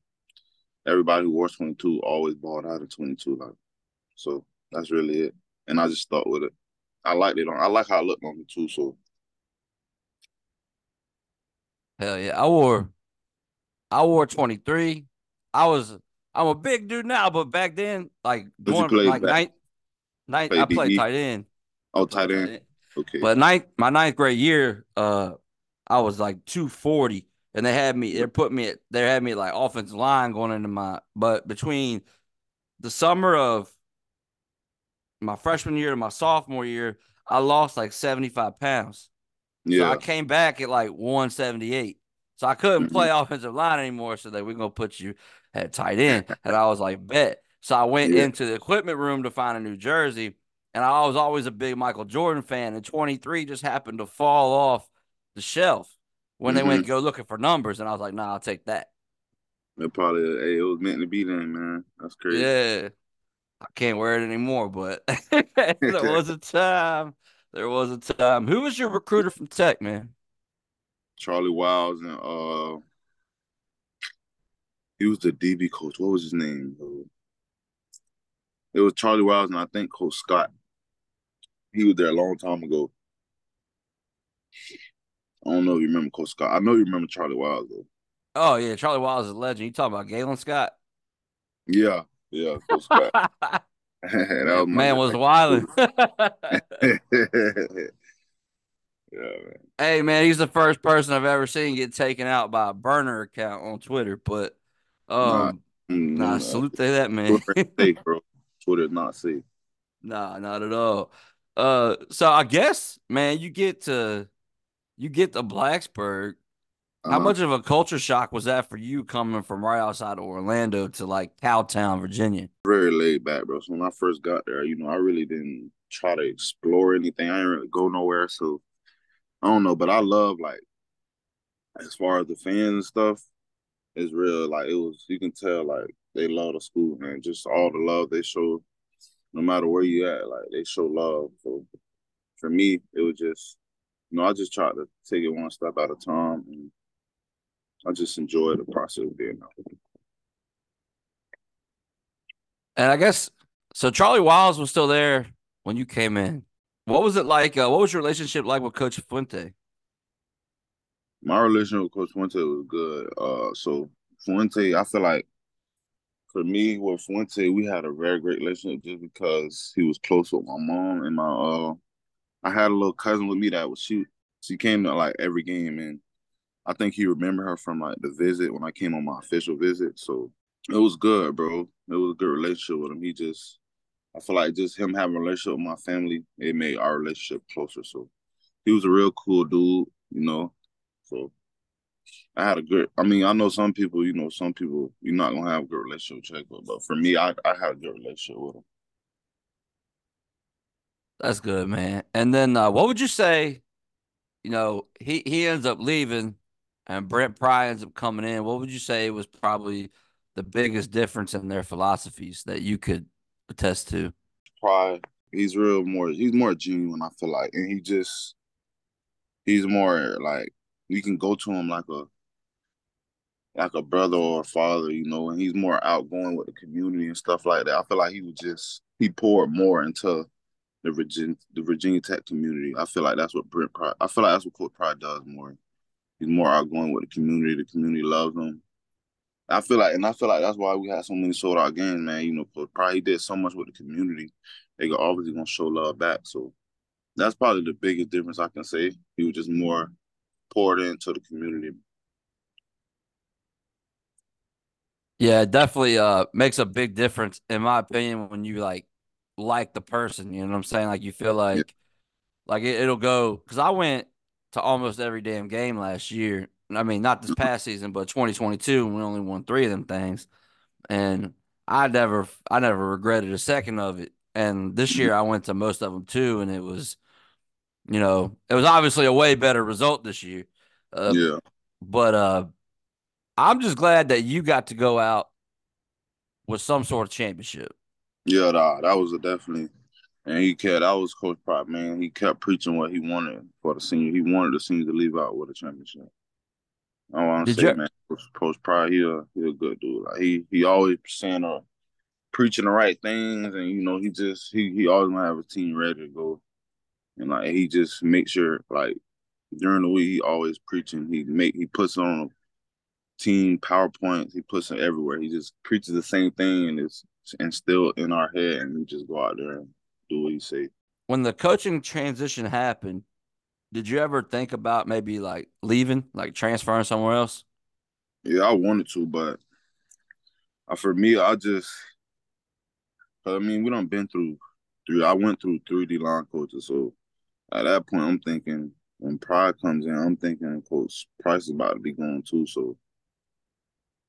everybody 0.87 1.25
who 1.25 1.33
wore 1.33 1.49
22 1.49 2.01
always 2.01 2.35
bought 2.35 2.65
out 2.65 2.81
of 2.81 2.95
22, 2.95 3.37
like, 3.37 3.51
so 4.15 4.45
that's 4.73 4.91
really 4.91 5.21
it. 5.21 5.35
And 5.67 5.79
I 5.79 5.89
just 5.89 6.03
stuck 6.03 6.25
with 6.25 6.45
it. 6.45 6.53
I 7.05 7.13
liked 7.13 7.39
it 7.39 7.49
on. 7.49 7.61
I 7.61 7.67
like 7.67 7.89
how 7.89 8.01
it 8.01 8.07
looked 8.07 8.25
on 8.25 8.39
me 8.39 8.45
too. 8.51 8.69
So. 8.69 8.97
Hell 11.99 12.19
yeah, 12.19 12.41
I 12.41 12.47
wore 12.47 12.91
I 13.91 14.05
wore 14.05 14.27
23. 14.27 15.05
I 15.55 15.67
was 15.67 15.97
I'm 16.35 16.47
a 16.47 16.55
big 16.55 16.89
dude 16.89 17.07
now, 17.07 17.31
but 17.31 17.47
back 17.47 17.75
then, 17.75 18.11
like 18.23 18.47
going 18.63 18.91
like 18.91 19.23
ninth, 19.23 19.51
ninth 20.29 20.53
I 20.53 20.65
played 20.67 20.97
tight 20.97 21.15
end. 21.15 21.47
Oh, 21.95 22.07
tight 22.07 22.31
end. 22.31 22.61
Okay. 22.97 23.19
But 23.21 23.39
ninth, 23.39 23.65
my 23.77 23.91
ninth 23.91 24.17
grade 24.17 24.39
year, 24.39 24.85
uh, 24.97 25.33
I 25.89 26.01
was 26.01 26.21
like 26.21 26.45
240, 26.45 27.27
and 27.55 27.67
they 27.67 27.73
had 27.73 27.97
me. 27.97 28.13
They 28.13 28.27
put 28.27 28.53
me 28.53 28.69
at. 28.69 28.79
They 28.91 29.03
had 29.03 29.23
me 29.23 29.35
like 29.35 29.53
offensive 29.55 29.97
line 29.97 30.33
going 30.33 30.53
into 30.53 30.69
my. 30.69 31.01
But 31.17 31.49
between 31.49 32.03
the 32.81 32.91
summer 32.91 33.35
of 33.35 33.69
my 35.21 35.35
freshman 35.35 35.77
year 35.77 35.91
to 35.91 35.97
my 35.97 36.11
sophomore 36.11 36.65
year, 36.65 36.99
I 37.27 37.39
lost 37.39 37.77
like 37.77 37.93
75 37.93 38.61
pounds. 38.61 39.11
Yeah. 39.69 39.81
So 39.81 39.91
I 39.93 39.97
came 39.97 40.27
back 40.27 40.61
at 40.61 40.69
like 40.69 40.91
178. 40.91 41.99
So 42.37 42.47
I 42.47 42.55
couldn't 42.55 42.85
mm-hmm. 42.85 42.93
play 42.93 43.09
offensive 43.13 43.55
line 43.55 43.79
anymore. 43.81 44.17
So 44.17 44.31
that 44.31 44.45
we're 44.45 44.55
gonna 44.55 44.71
put 44.71 44.99
you 44.99 45.15
at 45.55 45.73
tight 45.73 45.99
end. 45.99 46.27
and 46.45 46.55
I 46.55 46.67
was 46.67 46.81
like, 46.81 47.05
bet. 47.07 47.43
So 47.61 47.77
I 47.77 47.85
went 47.85 48.15
yeah. 48.15 48.25
into 48.25 48.47
the 48.47 48.55
equipment 48.55 48.99
room 48.99 49.25
to 49.25 49.31
find 49.31 49.57
a 49.57 49.61
new 49.61 49.77
jersey. 49.77 50.37
And 50.75 50.85
I 50.85 51.07
was 51.07 51.17
always 51.17 51.47
a 51.47 51.51
big 51.51 51.77
Michael 51.77 52.05
Jordan 52.05 52.43
fan. 52.43 52.75
And 52.75 52.85
23 52.85 53.45
just 53.47 53.63
happened 53.63 53.99
to 53.99 54.07
fall 54.07 54.53
off 54.53 54.89
the 55.35 55.41
shelf 55.41 55.95
when 56.37 56.55
mm-hmm. 56.55 56.57
they 56.57 56.69
went 56.69 56.87
to 56.87 56.93
mm-hmm. 56.93 57.01
go 57.01 57.05
looking 57.05 57.25
for 57.25 57.39
numbers. 57.39 57.81
And 57.81 57.89
I 57.89 57.93
was 57.93 58.01
like, 58.01 58.15
nah, 58.15 58.35
I'll 58.35 58.41
take 58.41 58.65
that. 58.67 58.89
It 59.79 59.93
probably 59.93 60.23
hey, 60.23 60.59
it 60.59 60.63
was 60.63 60.81
meant 60.81 61.01
to 61.01 61.07
be 61.07 61.25
then, 61.25 61.53
man. 61.53 61.85
That's 62.01 62.15
crazy. 62.15 62.39
Yeah. 62.39 62.89
I 63.61 63.67
can't 63.75 63.99
wear 63.99 64.21
it 64.21 64.25
anymore, 64.25 64.69
but 64.69 65.03
there 65.31 66.13
was 66.13 66.29
a 66.29 66.39
time. 66.39 67.15
There 67.53 67.69
was 67.69 67.91
a 67.91 67.99
time. 67.99 68.47
Who 68.47 68.63
was 68.63 68.79
your 68.79 68.91
recruiter 68.91 69.31
from 69.31 69.47
Tech, 69.47 69.81
man? 69.81 70.11
Charlie 71.17 71.51
Wiles 71.51 72.01
and 72.01 72.13
uh 72.13 72.79
he 74.99 75.07
was 75.07 75.19
the 75.19 75.33
DB 75.33 75.71
coach. 75.71 75.99
What 75.99 76.13
was 76.13 76.25
his 76.25 76.33
name? 76.33 76.77
It 78.75 78.81
was 78.81 78.93
Charlie 78.95 79.23
Wiles 79.23 79.51
and 79.51 79.59
I 79.59 79.67
think 79.67 79.93
Coach 79.93 80.15
Scott. 80.15 80.51
He 81.73 81.85
was 81.85 81.95
there 81.97 82.09
a 82.09 82.13
long 82.13 82.37
time 82.37 82.63
ago. 82.63 82.91
I 85.47 85.51
don't 85.53 85.65
know 85.65 85.77
if 85.77 85.83
you 85.83 85.87
remember 85.87 86.11
Coach 86.11 86.31
Scott. 86.31 86.51
I 86.53 86.59
know 86.59 86.73
you 86.75 86.85
remember 86.85 87.07
Charlie 87.07 87.37
Wiles 87.37 87.69
though. 87.71 87.87
Oh 88.35 88.57
yeah, 88.57 88.77
Charlie 88.77 89.01
Wiles 89.01 89.27
is 89.27 89.33
a 89.33 89.37
legend. 89.37 89.67
You 89.67 89.73
talking 89.73 89.95
about 89.95 90.09
Galen 90.09 90.37
Scott? 90.37 90.73
Yeah, 91.67 92.03
yeah, 92.31 92.57
Coach 92.69 92.85
Scott. 92.85 93.33
was 94.13 94.69
man 94.69 94.97
was 94.97 95.15
wilding. 95.15 95.67
Yeah, 99.11 99.21
man. 99.21 99.55
Hey, 99.79 100.03
man, 100.03 100.25
he's 100.25 100.39
the 100.39 100.47
first 100.47 100.83
person 100.83 101.15
I've 101.15 101.25
ever 101.25 101.47
seen 101.47 101.77
get 101.77 101.95
taken 101.95 102.27
out 102.27 102.51
by 102.51 102.71
a 102.71 102.75
burner 102.75 103.23
account 103.23 103.65
on 103.65 103.79
Twitter. 103.79 104.17
But, 104.17 104.57
um, 105.09 105.63
nah, 105.89 105.97
nah, 105.97 106.31
nah 106.33 106.39
salute 106.39 106.77
to 106.77 106.83
that 106.83 107.11
man. 107.11 107.41
Twitter 107.41 107.71
safe, 107.79 107.97
bro. 108.05 108.21
Twitter 108.65 108.89
not 108.89 109.15
safe. 109.15 109.43
Nah, 110.03 110.39
not 110.39 110.63
at 110.63 110.73
all. 110.73 111.11
Uh, 111.57 111.97
so 112.11 112.31
I 112.31 112.45
guess, 112.45 112.99
man, 113.09 113.39
you 113.39 113.51
get 113.51 113.83
to 113.83 114.29
you 114.97 115.09
get 115.09 115.33
to 115.33 115.43
Blacksburg. 115.43 116.35
How 117.05 117.11
uh-huh. 117.13 117.21
much 117.21 117.39
of 117.39 117.53
a 117.53 117.63
culture 117.63 117.99
shock 117.99 118.33
was 118.33 118.45
that 118.45 118.69
for 118.69 118.77
you 118.77 119.05
coming 119.05 119.43
from 119.43 119.65
right 119.65 119.79
outside 119.79 120.19
of 120.19 120.25
Orlando 120.25 120.89
to 120.89 121.07
like 121.07 121.37
Cowtown, 121.41 122.01
Virginia? 122.01 122.49
Very 122.67 122.91
laid 122.91 123.25
back, 123.25 123.45
bro. 123.45 123.61
So 123.61 123.73
when 123.73 123.83
I 123.83 123.91
first 123.99 124.23
got 124.23 124.43
there, 124.47 124.65
you 124.65 124.77
know, 124.77 124.89
I 124.89 124.97
really 124.97 125.25
didn't 125.25 125.71
try 125.91 126.17
to 126.17 126.23
explore 126.23 126.95
anything. 126.95 127.31
I 127.31 127.37
didn't 127.37 127.51
really 127.51 127.69
go 127.69 127.89
nowhere. 127.89 128.29
So 128.29 128.61
I 129.43 129.47
don't 129.47 129.63
know, 129.63 129.77
but 129.77 129.91
I 129.91 130.01
love 130.01 130.39
like 130.41 130.61
as 131.79 131.95
far 131.95 132.19
as 132.19 132.27
the 132.27 132.35
fans 132.35 132.57
and 132.57 132.85
stuff, 132.85 133.23
it's 133.95 134.13
real. 134.13 134.49
Like 134.51 134.69
it 134.69 134.75
was, 134.75 135.05
you 135.09 135.21
can 135.21 135.33
tell 135.33 135.65
like 135.65 135.95
they 136.17 136.27
love 136.27 136.55
the 136.55 136.61
school, 136.61 136.99
man. 136.99 137.23
Just 137.23 137.47
all 137.47 137.71
the 137.71 137.79
love 137.79 138.11
they 138.11 138.23
show 138.23 138.63
no 139.33 139.43
matter 139.43 139.69
where 139.69 139.83
you 139.83 140.09
at, 140.09 140.29
like 140.29 140.45
they 140.51 140.65
show 140.65 140.87
love. 140.87 141.31
So 141.43 141.65
for 142.37 142.51
me, 142.51 142.81
it 142.95 143.01
was 143.01 143.15
just, 143.15 143.57
you 144.11 144.19
know, 144.19 144.25
I 144.25 144.33
just 144.33 144.53
tried 144.53 144.73
to 144.73 144.89
take 145.09 145.23
it 145.23 145.29
one 145.29 145.51
step 145.51 145.75
at 145.79 145.91
a 145.91 145.95
time, 145.95 146.45
and 146.49 146.71
I 147.89 147.93
just 147.93 148.19
enjoy 148.19 148.55
the 148.57 148.65
process 148.65 149.05
of 149.05 149.17
being 149.17 149.39
out. 149.43 149.53
And 152.77 152.93
I 152.93 152.97
guess 152.97 153.31
so. 153.73 153.91
Charlie 153.91 154.21
Wiles 154.21 154.59
was 154.59 154.71
still 154.71 154.87
there 154.87 155.27
when 155.65 155.77
you 155.77 155.87
came 155.87 156.17
in. 156.17 156.45
What 156.85 157.03
was 157.03 157.17
it 157.17 157.25
like? 157.25 157.57
Uh, 157.57 157.69
what 157.69 157.81
was 157.81 157.93
your 157.93 158.03
relationship 158.03 158.45
like 158.45 158.63
with 158.63 158.75
Coach 158.75 159.01
Fuente? 159.09 159.53
My 161.23 161.41
relationship 161.41 161.85
with 161.85 161.93
Coach 161.93 162.11
Fuente 162.13 162.39
was 162.39 162.65
good. 162.69 163.09
Uh, 163.17 163.55
so 163.55 163.91
Fuente, 164.25 164.75
I 164.75 164.85
feel 164.85 165.01
like 165.01 165.27
for 166.29 166.45
me 166.45 166.79
with 166.79 167.01
Fuente, 167.01 167.49
we 167.49 167.65
had 167.65 167.85
a 167.85 167.93
very 167.93 168.21
great 168.21 168.39
relationship 168.39 168.85
just 168.85 169.01
because 169.01 169.73
he 169.75 169.83
was 169.83 169.99
close 169.99 170.31
with 170.31 170.45
my 170.45 170.57
mom 170.59 171.05
and 171.05 171.17
my 171.17 171.29
uh 171.29 171.75
I 172.45 172.53
had 172.53 172.71
a 172.71 172.75
little 172.75 172.93
cousin 172.93 173.27
with 173.27 173.39
me 173.39 173.49
that 173.51 173.69
was 173.69 173.81
she 173.81 174.05
she 174.41 174.57
came 174.57 174.85
to 174.85 174.95
like 174.95 175.17
every 175.19 175.43
game 175.43 175.79
and 175.79 176.01
I 176.69 176.75
think 176.75 176.95
he 176.95 177.07
remembered 177.07 177.47
her 177.47 177.57
from 177.57 177.81
like 177.81 177.97
the 178.01 178.11
visit 178.11 178.53
when 178.53 178.63
I 178.63 178.71
came 178.71 178.95
on 178.95 179.07
my 179.07 179.19
official 179.19 179.57
visit. 179.57 179.99
So 179.99 180.31
it 180.69 180.77
was 180.77 180.97
good, 180.97 181.35
bro. 181.35 181.63
It 181.89 181.95
was 181.95 182.13
a 182.13 182.19
good 182.19 182.29
relationship 182.29 182.79
with 182.83 182.93
him. 182.93 183.03
He 183.03 183.15
just 183.15 183.59
I 184.15 184.21
feel 184.21 184.37
like 184.37 184.55
just 184.55 184.79
him 184.79 184.93
having 184.93 185.17
a 185.17 185.21
relationship 185.21 185.59
with 185.59 185.67
my 185.67 185.77
family, 185.77 186.25
it 186.39 186.55
made 186.55 186.77
our 186.77 186.99
relationship 186.99 187.43
closer. 187.55 187.83
So 187.83 188.11
he 188.67 188.73
was 188.73 188.85
a 188.85 188.91
real 188.91 189.13
cool 189.13 189.45
dude, 189.45 189.89
you 190.11 190.21
know. 190.21 190.53
So 191.05 191.33
I 192.37 192.47
had 192.47 192.59
a 192.59 192.63
good. 192.63 192.91
I 192.99 193.03
mean, 193.03 193.25
I 193.25 193.33
know 193.33 193.49
some 193.49 193.73
people. 193.73 194.05
You 194.05 194.13
know, 194.13 194.29
some 194.29 194.53
people 194.53 194.93
you're 195.01 195.15
not 195.15 195.33
gonna 195.33 195.51
have 195.51 195.63
a 195.63 195.67
good 195.67 195.85
relationship 195.85 196.35
with 196.39 196.47
Checo, 196.49 196.67
but 196.67 196.85
for 196.85 196.97
me, 196.97 197.17
I 197.17 197.31
I 197.47 197.55
had 197.59 197.73
a 197.73 197.77
good 197.77 197.95
relationship 197.95 198.37
with 198.41 198.57
him. 198.57 198.65
That's 201.19 201.41
good, 201.41 201.67
man. 201.69 202.05
And 202.13 202.33
then, 202.33 202.57
uh, 202.57 202.71
what 202.71 202.87
would 202.87 203.01
you 203.01 203.09
say? 203.09 203.63
You 204.45 204.51
know, 204.51 204.87
he 205.01 205.23
he 205.27 205.47
ends 205.47 205.67
up 205.67 205.81
leaving, 205.81 206.37
and 206.89 207.09
Brent 207.09 207.39
Pry 207.39 207.69
ends 207.69 207.83
up 207.83 207.95
coming 207.95 208.27
in. 208.27 208.45
What 208.45 208.61
would 208.61 208.71
you 208.71 208.79
say 208.79 209.11
was 209.11 209.27
probably 209.27 209.91
the 210.35 210.43
biggest 210.43 210.91
difference 210.91 211.35
in 211.35 211.49
their 211.49 211.63
philosophies 211.63 212.43
that 212.47 212.63
you 212.63 212.79
could 212.79 213.07
attest 213.49 213.89
to? 213.91 214.13
Pry, 214.61 215.01
he's 215.31 215.57
real 215.57 215.85
more. 215.85 216.09
He's 216.09 216.33
more 216.33 216.55
genuine. 216.55 217.03
I 217.03 217.09
feel 217.21 217.31
like, 217.31 217.51
and 217.53 217.71
he 217.71 217.81
just 217.81 218.35
he's 219.45 219.67
more 219.67 220.17
like 220.21 220.53
you 220.89 221.03
can 221.03 221.17
go 221.17 221.35
to 221.35 221.53
him 221.53 221.69
like 221.69 221.85
a 221.91 222.05
like 223.55 223.75
a 223.75 223.83
brother 223.83 224.17
or 224.17 224.41
a 224.43 224.45
father, 224.45 224.91
you 224.91 225.05
know, 225.05 225.31
and 225.31 225.41
he's 225.41 225.55
more 225.55 225.85
outgoing 225.85 226.37
with 226.37 226.47
the 226.47 226.53
community 226.53 227.07
and 227.07 227.17
stuff 227.17 227.45
like 227.45 227.65
that. 227.65 227.77
I 227.77 227.83
feel 227.83 227.99
like 227.99 228.13
he 228.13 228.21
was 228.21 228.35
just 228.35 228.83
he 228.99 229.11
poured 229.11 229.53
more 229.53 229.83
into 229.83 230.27
the 230.85 230.93
Virginia 230.93 231.37
the 231.55 231.63
Virginia 231.63 232.01
Tech 232.01 232.25
community. 232.25 232.73
I 232.79 232.85
feel 232.85 233.03
like 233.03 233.17
that's 233.17 233.35
what 233.35 233.51
Brent 233.51 233.75
Pry. 233.75 233.93
I 234.01 234.07
feel 234.07 234.25
like 234.25 234.35
that's 234.35 234.45
what 234.45 234.55
Coach 234.55 234.73
Pry 234.75 234.95
does 234.95 235.23
more. 235.27 235.57
He's 236.19 236.29
more 236.29 236.49
outgoing 236.49 236.93
with 236.93 237.09
the 237.09 237.15
community. 237.15 237.55
The 237.57 237.65
community 237.65 238.03
loves 238.03 238.37
him. 238.37 238.63
I 239.49 239.61
feel 239.63 239.79
like, 239.79 239.95
and 239.95 240.05
I 240.05 240.13
feel 240.13 240.29
like 240.29 240.43
that's 240.43 240.59
why 240.59 240.75
we 240.75 240.89
had 240.89 241.05
so 241.05 241.15
many 241.15 241.33
sold 241.33 241.59
out 241.59 241.75
games, 241.75 242.01
man. 242.01 242.25
You 242.25 242.33
know, 242.33 242.67
probably 242.75 242.97
he 242.97 243.01
did 243.01 243.21
so 243.21 243.35
much 243.35 243.55
with 243.55 243.67
the 243.67 243.73
community. 243.73 244.31
They 244.79 244.91
are 244.91 245.01
obviously 245.01 245.33
gonna 245.33 245.47
show 245.47 245.67
love 245.67 245.99
back. 245.99 246.21
So 246.25 246.53
that's 247.17 247.35
probably 247.35 247.63
the 247.63 247.73
biggest 247.73 248.11
difference 248.11 248.39
I 248.39 248.49
can 248.49 248.65
say. 248.65 248.93
He 249.17 249.25
was 249.25 249.35
just 249.35 249.51
more 249.51 249.91
poured 250.53 250.81
into 250.81 251.13
the 251.13 251.21
community. 251.21 251.71
Yeah, 255.19 255.45
definitely 255.47 255.99
uh 255.99 256.27
makes 256.33 256.59
a 256.59 256.67
big 256.67 256.95
difference 256.95 257.41
in 257.51 257.63
my 257.63 257.81
opinion 257.81 258.29
when 258.29 258.45
you 258.45 258.59
like 258.59 258.87
like 259.37 259.75
the 259.75 259.81
person, 259.81 260.33
you 260.33 260.43
know 260.43 260.49
what 260.49 260.57
I'm 260.57 260.63
saying? 260.63 260.89
Like 260.89 261.03
you 261.03 261.13
feel 261.13 261.35
like 261.35 261.57
yeah. 261.57 261.63
like 262.47 262.63
it, 262.63 262.87
will 262.87 262.97
go 262.97 263.43
cuz 263.49 263.59
I 263.59 263.71
went 263.71 264.07
to 264.53 264.61
almost 264.61 265.01
every 265.01 265.21
damn 265.21 265.49
game 265.49 265.79
last 265.79 266.11
year. 266.11 266.49
I 266.71 266.83
mean, 266.83 267.03
not 267.03 267.23
this 267.23 267.35
past 267.35 267.65
season, 267.65 267.93
but 267.93 268.09
2022 268.09 268.87
we 268.87 269.03
only 269.03 269.21
won 269.21 269.45
3 269.45 269.65
of 269.65 269.71
them 269.71 269.85
things. 269.85 270.27
And 270.89 271.35
I 271.67 271.89
never 271.89 272.29
I 272.51 272.61
never 272.61 272.91
regretted 272.91 273.33
a 273.33 273.39
second 273.39 273.79
of 273.79 274.01
it. 274.01 274.13
And 274.35 274.77
this 274.77 274.97
year 274.97 275.15
I 275.15 275.23
went 275.23 275.45
to 275.45 275.55
most 275.55 275.83
of 275.83 275.93
them 275.93 276.05
too 276.05 276.41
and 276.41 276.51
it 276.51 276.63
was 276.63 276.97
you 277.91 278.01
know, 278.01 278.37
it 278.51 278.55
was 278.55 278.67
obviously 278.67 279.07
a 279.07 279.13
way 279.13 279.35
better 279.35 279.65
result 279.65 280.05
this 280.05 280.23
year. 280.23 280.47
Uh, 280.93 281.13
yeah. 281.15 281.39
But 281.81 282.15
uh 282.15 282.47
I'm 283.37 283.61
just 283.61 283.77
glad 283.77 284.09
that 284.09 284.23
you 284.23 284.43
got 284.43 284.67
to 284.67 284.75
go 284.75 284.99
out 284.99 285.29
with 286.49 286.61
some 286.61 286.83
sort 286.83 287.07
of 287.07 287.13
championship. 287.13 287.73
Yeah, 288.25 288.51
nah, 288.51 288.81
that 288.81 288.99
was 288.99 289.13
a 289.13 289.19
definitely. 289.19 289.69
And 290.29 290.37
he 290.37 290.55
kept 290.55 290.85
I 290.85 290.93
was 290.93 291.15
Coach 291.15 291.39
Prop, 291.47 291.69
man. 291.69 292.03
He 292.03 292.11
kept 292.11 292.41
preaching 292.41 292.77
what 292.77 292.91
he 292.91 293.01
wanted 293.01 293.49
for 293.63 293.73
the 293.73 293.81
senior. 293.81 294.13
He 294.13 294.21
wanted 294.21 294.53
the 294.53 294.61
senior 294.61 294.85
to 294.85 294.93
leave 294.93 295.17
out 295.17 295.39
with 295.39 295.49
a 295.49 295.55
championship. 295.55 296.07
I 297.15 297.25
want 297.25 297.47
to 297.47 297.55
say, 297.55 297.63
you... 297.63 297.75
man, 297.75 297.89
Coach 298.35 298.63
Pry, 298.63 298.91
he 298.91 299.03
a 299.03 299.23
he 299.35 299.49
a 299.49 299.53
good 299.55 299.81
dude. 299.81 300.05
Like 300.05 300.21
he 300.21 300.45
he 300.51 300.65
always 300.65 300.99
saying 301.07 301.45
uh 301.45 301.61
preaching 302.31 302.67
the 302.67 302.71
right 302.71 303.01
things, 303.01 303.55
and 303.55 303.71
you 303.71 303.81
know 303.81 303.99
he 303.99 304.11
just 304.11 304.53
he 304.53 304.71
he 304.71 304.87
always 304.87 305.09
gonna 305.09 305.27
have 305.27 305.39
a 305.39 305.43
team 305.45 305.75
ready 305.75 306.01
to 306.01 306.09
go, 306.09 306.43
and 307.17 307.31
like 307.31 307.47
he 307.47 307.67
just 307.67 308.03
make 308.03 308.29
sure 308.29 308.63
like 308.69 308.99
during 309.57 309.81
the 309.81 309.89
week 309.89 310.09
he 310.09 310.21
always 310.21 310.59
preaching. 310.59 311.09
He 311.11 311.25
make 311.25 311.57
he 311.57 311.65
puts 311.65 311.97
on 311.97 312.21
a 312.21 312.29
team 313.19 313.57
PowerPoints. 313.61 314.35
He 314.35 314.43
puts 314.43 314.71
it 314.71 314.81
everywhere. 314.81 315.19
He 315.19 315.31
just 315.31 315.55
preaches 315.63 315.95
the 315.95 316.03
same 316.03 316.33
thing 316.33 316.69
and 316.69 316.81
it's 316.81 317.07
instilled 317.41 317.99
in 317.99 318.13
our 318.13 318.31
head, 318.35 318.57
and 318.57 318.77
we 318.77 318.85
just 318.85 319.09
go 319.09 319.25
out 319.25 319.39
there 319.39 319.53
and 319.53 319.69
do 320.09 320.23
what 320.23 320.33
he 320.33 320.41
say. 320.41 320.69
When 321.07 321.23
the 321.23 321.33
coaching 321.33 321.81
transition 321.81 322.45
happened, 322.45 323.03
did 323.73 323.89
you 323.89 323.99
ever 323.99 324.23
think 324.23 324.53
about 324.53 324.89
maybe 324.89 325.21
like 325.21 325.49
leaving, 325.63 326.05
like 326.15 326.35
transferring 326.35 326.85
somewhere 326.85 327.15
else? 327.15 327.45
Yeah, 328.25 328.43
I 328.43 328.53
wanted 328.53 328.89
to, 328.91 329.07
but 329.07 329.39
uh, 330.67 330.75
for 330.75 330.95
me, 330.95 331.17
I 331.17 331.35
just, 331.37 331.71
I 333.27 333.39
mean, 333.39 333.63
we 333.63 333.71
don't 333.71 333.89
been 333.89 334.09
through 334.09 334.39
three. 334.87 335.05
I 335.05 335.13
went 335.13 335.41
through 335.41 335.61
three 335.69 335.87
D 335.87 335.99
line 335.99 336.25
coaches, 336.33 336.67
so 336.67 336.93
at 337.53 337.65
that 337.65 337.87
point, 337.87 338.03
I'm 338.03 338.19
thinking 338.21 338.73
when 338.99 339.19
Pry 339.19 339.53
comes 339.53 339.87
in, 339.87 339.95
I'm 339.97 340.17
thinking 340.17 340.63
Coach 340.69 341.07
Price 341.21 341.45
is 341.45 341.51
about 341.51 341.75
to 341.75 341.81
be 341.81 341.93
going 341.93 342.23
too. 342.23 342.47
So 342.47 342.77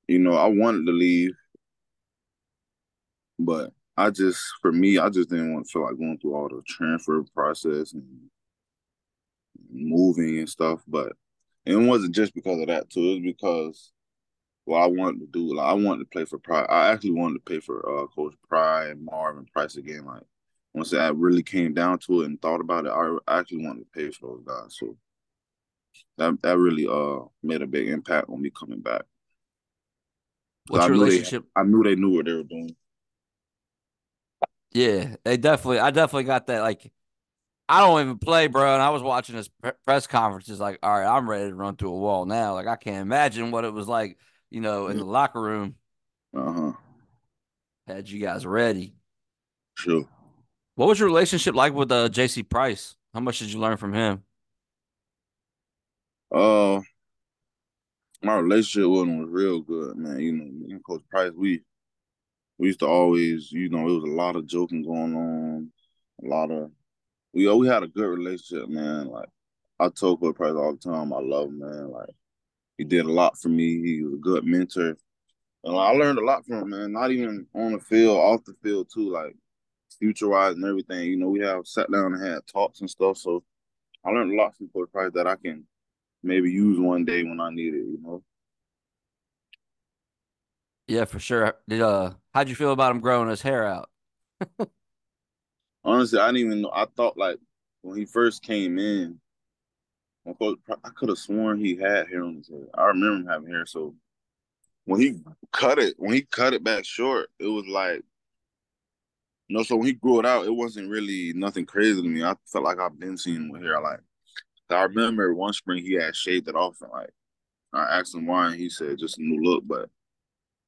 you 0.07 0.19
know, 0.19 0.33
I 0.33 0.47
wanted 0.47 0.85
to 0.87 0.91
leave, 0.91 1.33
but 3.37 3.71
I 3.99 4.09
just, 4.11 4.41
for 4.61 4.71
me, 4.71 4.97
I 4.97 5.09
just 5.09 5.29
didn't 5.29 5.53
want 5.53 5.65
to 5.65 5.71
feel 5.71 5.83
like 5.83 5.97
going 5.97 6.17
through 6.19 6.35
all 6.35 6.49
the 6.49 6.61
transfer 6.67 7.23
process 7.35 7.93
and 7.93 8.03
moving 9.71 10.39
and 10.39 10.49
stuff. 10.49 10.81
But 10.87 11.13
it 11.65 11.75
wasn't 11.75 12.15
just 12.15 12.33
because 12.33 12.59
of 12.61 12.67
that 12.67 12.89
too. 12.89 13.01
It 13.01 13.13
was 13.15 13.21
because 13.23 13.91
well, 14.65 14.81
I 14.81 14.85
wanted 14.85 15.19
to 15.21 15.27
do 15.27 15.55
like 15.55 15.67
I 15.67 15.73
wanted 15.73 16.03
to 16.03 16.09
play 16.09 16.25
for 16.25 16.37
Pry. 16.37 16.61
I 16.61 16.91
actually 16.91 17.11
wanted 17.11 17.35
to 17.35 17.43
play 17.45 17.59
for 17.59 18.03
uh, 18.03 18.07
Coach 18.07 18.35
Pry 18.47 18.89
and 18.89 19.03
Marvin 19.03 19.45
Price 19.51 19.75
again. 19.77 20.05
Like 20.05 20.23
once 20.73 20.93
I 20.93 21.09
really 21.09 21.43
came 21.43 21.73
down 21.73 21.99
to 21.99 22.21
it 22.21 22.27
and 22.27 22.41
thought 22.41 22.61
about 22.61 22.85
it, 22.85 22.91
I 22.91 23.39
actually 23.39 23.65
wanted 23.65 23.79
to 23.79 23.99
pay 23.99 24.11
for 24.11 24.37
those 24.37 24.43
guys. 24.45 24.77
So 24.79 24.95
that 26.17 26.41
that 26.43 26.57
really 26.57 26.87
uh 26.87 27.25
made 27.41 27.63
a 27.63 27.67
big 27.67 27.89
impact 27.89 28.29
on 28.29 28.41
me 28.41 28.51
coming 28.51 28.79
back. 28.79 29.01
What's 30.67 30.85
your 30.85 30.97
relationship? 30.97 31.43
They, 31.43 31.61
I 31.61 31.63
knew 31.65 31.83
they 31.83 31.95
knew 31.95 32.11
what 32.11 32.25
they 32.25 32.33
were 32.33 32.43
doing. 32.43 32.75
Yeah, 34.71 35.15
they 35.23 35.37
definitely. 35.37 35.79
I 35.79 35.91
definitely 35.91 36.25
got 36.25 36.47
that. 36.47 36.61
Like, 36.61 36.91
I 37.67 37.81
don't 37.81 38.01
even 38.01 38.17
play, 38.17 38.47
bro. 38.47 38.73
And 38.73 38.81
I 38.81 38.89
was 38.89 39.01
watching 39.01 39.35
this 39.35 39.49
press 39.85 40.07
conferences. 40.07 40.59
Like, 40.59 40.79
all 40.83 40.91
right, 40.91 41.07
I'm 41.07 41.29
ready 41.29 41.49
to 41.49 41.55
run 41.55 41.75
through 41.75 41.93
a 41.93 41.97
wall 41.97 42.25
now. 42.25 42.53
Like, 42.53 42.67
I 42.67 42.75
can't 42.75 43.01
imagine 43.01 43.51
what 43.51 43.65
it 43.65 43.73
was 43.73 43.87
like, 43.87 44.17
you 44.49 44.61
know, 44.61 44.87
in 44.87 44.97
the 44.97 45.05
locker 45.05 45.41
room. 45.41 45.75
Uh 46.35 46.51
huh. 46.51 46.71
Had 47.87 48.09
you 48.09 48.19
guys 48.19 48.45
ready? 48.45 48.93
Sure. 49.75 50.07
What 50.75 50.87
was 50.87 50.99
your 50.99 51.07
relationship 51.09 51.55
like 51.55 51.73
with 51.73 51.91
uh, 51.91 52.09
J.C. 52.09 52.43
Price? 52.43 52.95
How 53.13 53.19
much 53.19 53.39
did 53.39 53.51
you 53.51 53.59
learn 53.59 53.77
from 53.77 53.93
him? 53.93 54.23
Uh, 56.31 56.79
my 58.21 58.35
relationship 58.35 58.89
with 58.89 59.01
him 59.01 59.19
was 59.19 59.29
real 59.29 59.61
good, 59.61 59.97
man. 59.97 60.19
You 60.19 60.33
know, 60.33 60.45
me 60.45 60.71
and 60.73 60.83
Coach 60.83 61.01
Price, 61.09 61.31
we 61.35 61.61
we 62.59 62.67
used 62.67 62.79
to 62.79 62.87
always, 62.87 63.51
you 63.51 63.69
know, 63.69 63.87
it 63.87 64.01
was 64.01 64.03
a 64.03 64.13
lot 64.13 64.35
of 64.35 64.45
joking 64.45 64.83
going 64.83 65.15
on, 65.15 65.71
a 66.23 66.27
lot 66.27 66.51
of 66.51 66.71
we 67.33 67.51
we 67.51 67.67
had 67.67 67.83
a 67.83 67.87
good 67.87 68.07
relationship, 68.07 68.69
man. 68.69 69.07
Like 69.07 69.29
I 69.79 69.89
told 69.89 70.19
Coach 70.19 70.35
Price 70.35 70.53
all 70.53 70.73
the 70.73 70.77
time, 70.77 71.13
I 71.13 71.19
love 71.19 71.47
him, 71.47 71.59
man. 71.59 71.89
Like 71.89 72.09
he 72.77 72.83
did 72.83 73.05
a 73.05 73.11
lot 73.11 73.39
for 73.39 73.49
me. 73.49 73.81
He 73.81 74.03
was 74.03 74.13
a 74.13 74.17
good 74.17 74.43
mentor. 74.43 74.97
And 75.63 75.75
I 75.75 75.91
learned 75.91 76.19
a 76.19 76.25
lot 76.25 76.45
from 76.45 76.63
him, 76.63 76.69
man. 76.69 76.91
Not 76.91 77.11
even 77.11 77.47
on 77.55 77.73
the 77.73 77.79
field, 77.79 78.17
off 78.17 78.43
the 78.45 78.53
field 78.61 78.89
too, 78.93 79.09
like 79.09 79.35
future 79.97 80.29
wise 80.29 80.55
and 80.55 80.65
everything. 80.65 81.05
You 81.05 81.17
know, 81.17 81.29
we 81.29 81.39
have 81.41 81.65
sat 81.65 81.91
down 81.91 82.13
and 82.13 82.25
had 82.25 82.45
talks 82.47 82.81
and 82.81 82.89
stuff. 82.89 83.17
So 83.17 83.43
I 84.05 84.09
learned 84.09 84.33
a 84.33 84.35
lot 84.35 84.55
from 84.55 84.69
Coach 84.69 84.91
Price 84.91 85.11
that 85.13 85.27
I 85.27 85.35
can 85.35 85.65
maybe 86.23 86.51
use 86.51 86.79
one 86.79 87.05
day 87.05 87.23
when 87.23 87.39
I 87.39 87.49
need 87.51 87.73
it, 87.73 87.85
you 87.85 87.99
know. 88.01 88.23
Yeah, 90.89 91.05
for 91.05 91.19
sure. 91.19 91.53
Did 91.67 91.81
uh 91.81 92.13
how'd 92.33 92.49
you 92.49 92.55
feel 92.55 92.71
about 92.71 92.91
him 92.91 92.99
growing 92.99 93.29
his 93.29 93.43
hair 93.43 93.63
out? 93.63 93.89
Honestly, 95.83 96.19
I 96.19 96.27
didn't 96.27 96.47
even 96.47 96.61
know. 96.61 96.71
I 96.73 96.85
thought 96.97 97.15
like 97.15 97.37
when 97.83 97.95
he 97.95 98.05
first 98.05 98.41
came 98.41 98.79
in, 98.79 99.19
I 100.25 100.89
could 100.95 101.09
have 101.09 101.19
sworn 101.19 101.59
he 101.59 101.75
had 101.75 102.07
hair 102.07 102.23
on 102.23 102.37
his 102.37 102.49
head. 102.49 102.67
I 102.73 102.85
remember 102.85 103.17
him 103.17 103.27
having 103.27 103.51
hair. 103.51 103.67
So 103.67 103.95
when 104.85 104.99
he 104.99 105.19
cut 105.53 105.77
it, 105.77 105.93
when 105.99 106.13
he 106.13 106.23
cut 106.23 106.55
it 106.55 106.63
back 106.63 106.85
short, 106.85 107.29
it 107.39 107.45
was 107.45 107.67
like, 107.67 108.01
know, 109.47 109.61
so 109.61 109.75
when 109.75 109.85
he 109.85 109.93
grew 109.93 110.19
it 110.19 110.25
out, 110.25 110.45
it 110.45 110.55
wasn't 110.55 110.89
really 110.89 111.33
nothing 111.33 111.65
crazy 111.65 112.01
to 112.01 112.07
me. 112.07 112.23
I 112.23 112.33
felt 112.51 112.63
like 112.63 112.79
I've 112.79 112.99
been 112.99 113.17
seeing 113.17 113.37
him 113.37 113.49
with 113.49 113.61
hair. 113.61 113.79
Like, 113.79 113.99
I 114.71 114.83
remember 114.83 115.35
one 115.35 115.53
spring 115.53 115.83
he 115.83 115.93
had 115.93 116.15
shaved 116.15 116.47
it 116.47 116.55
off 116.55 116.81
and 116.81 116.91
like, 116.91 117.11
I 117.73 117.99
asked 117.99 118.15
him 118.15 118.25
why, 118.25 118.47
and 118.47 118.55
he 118.55 118.69
said 118.69 118.97
just 118.97 119.19
a 119.19 119.21
new 119.21 119.43
look. 119.43 119.63
But 119.67 119.89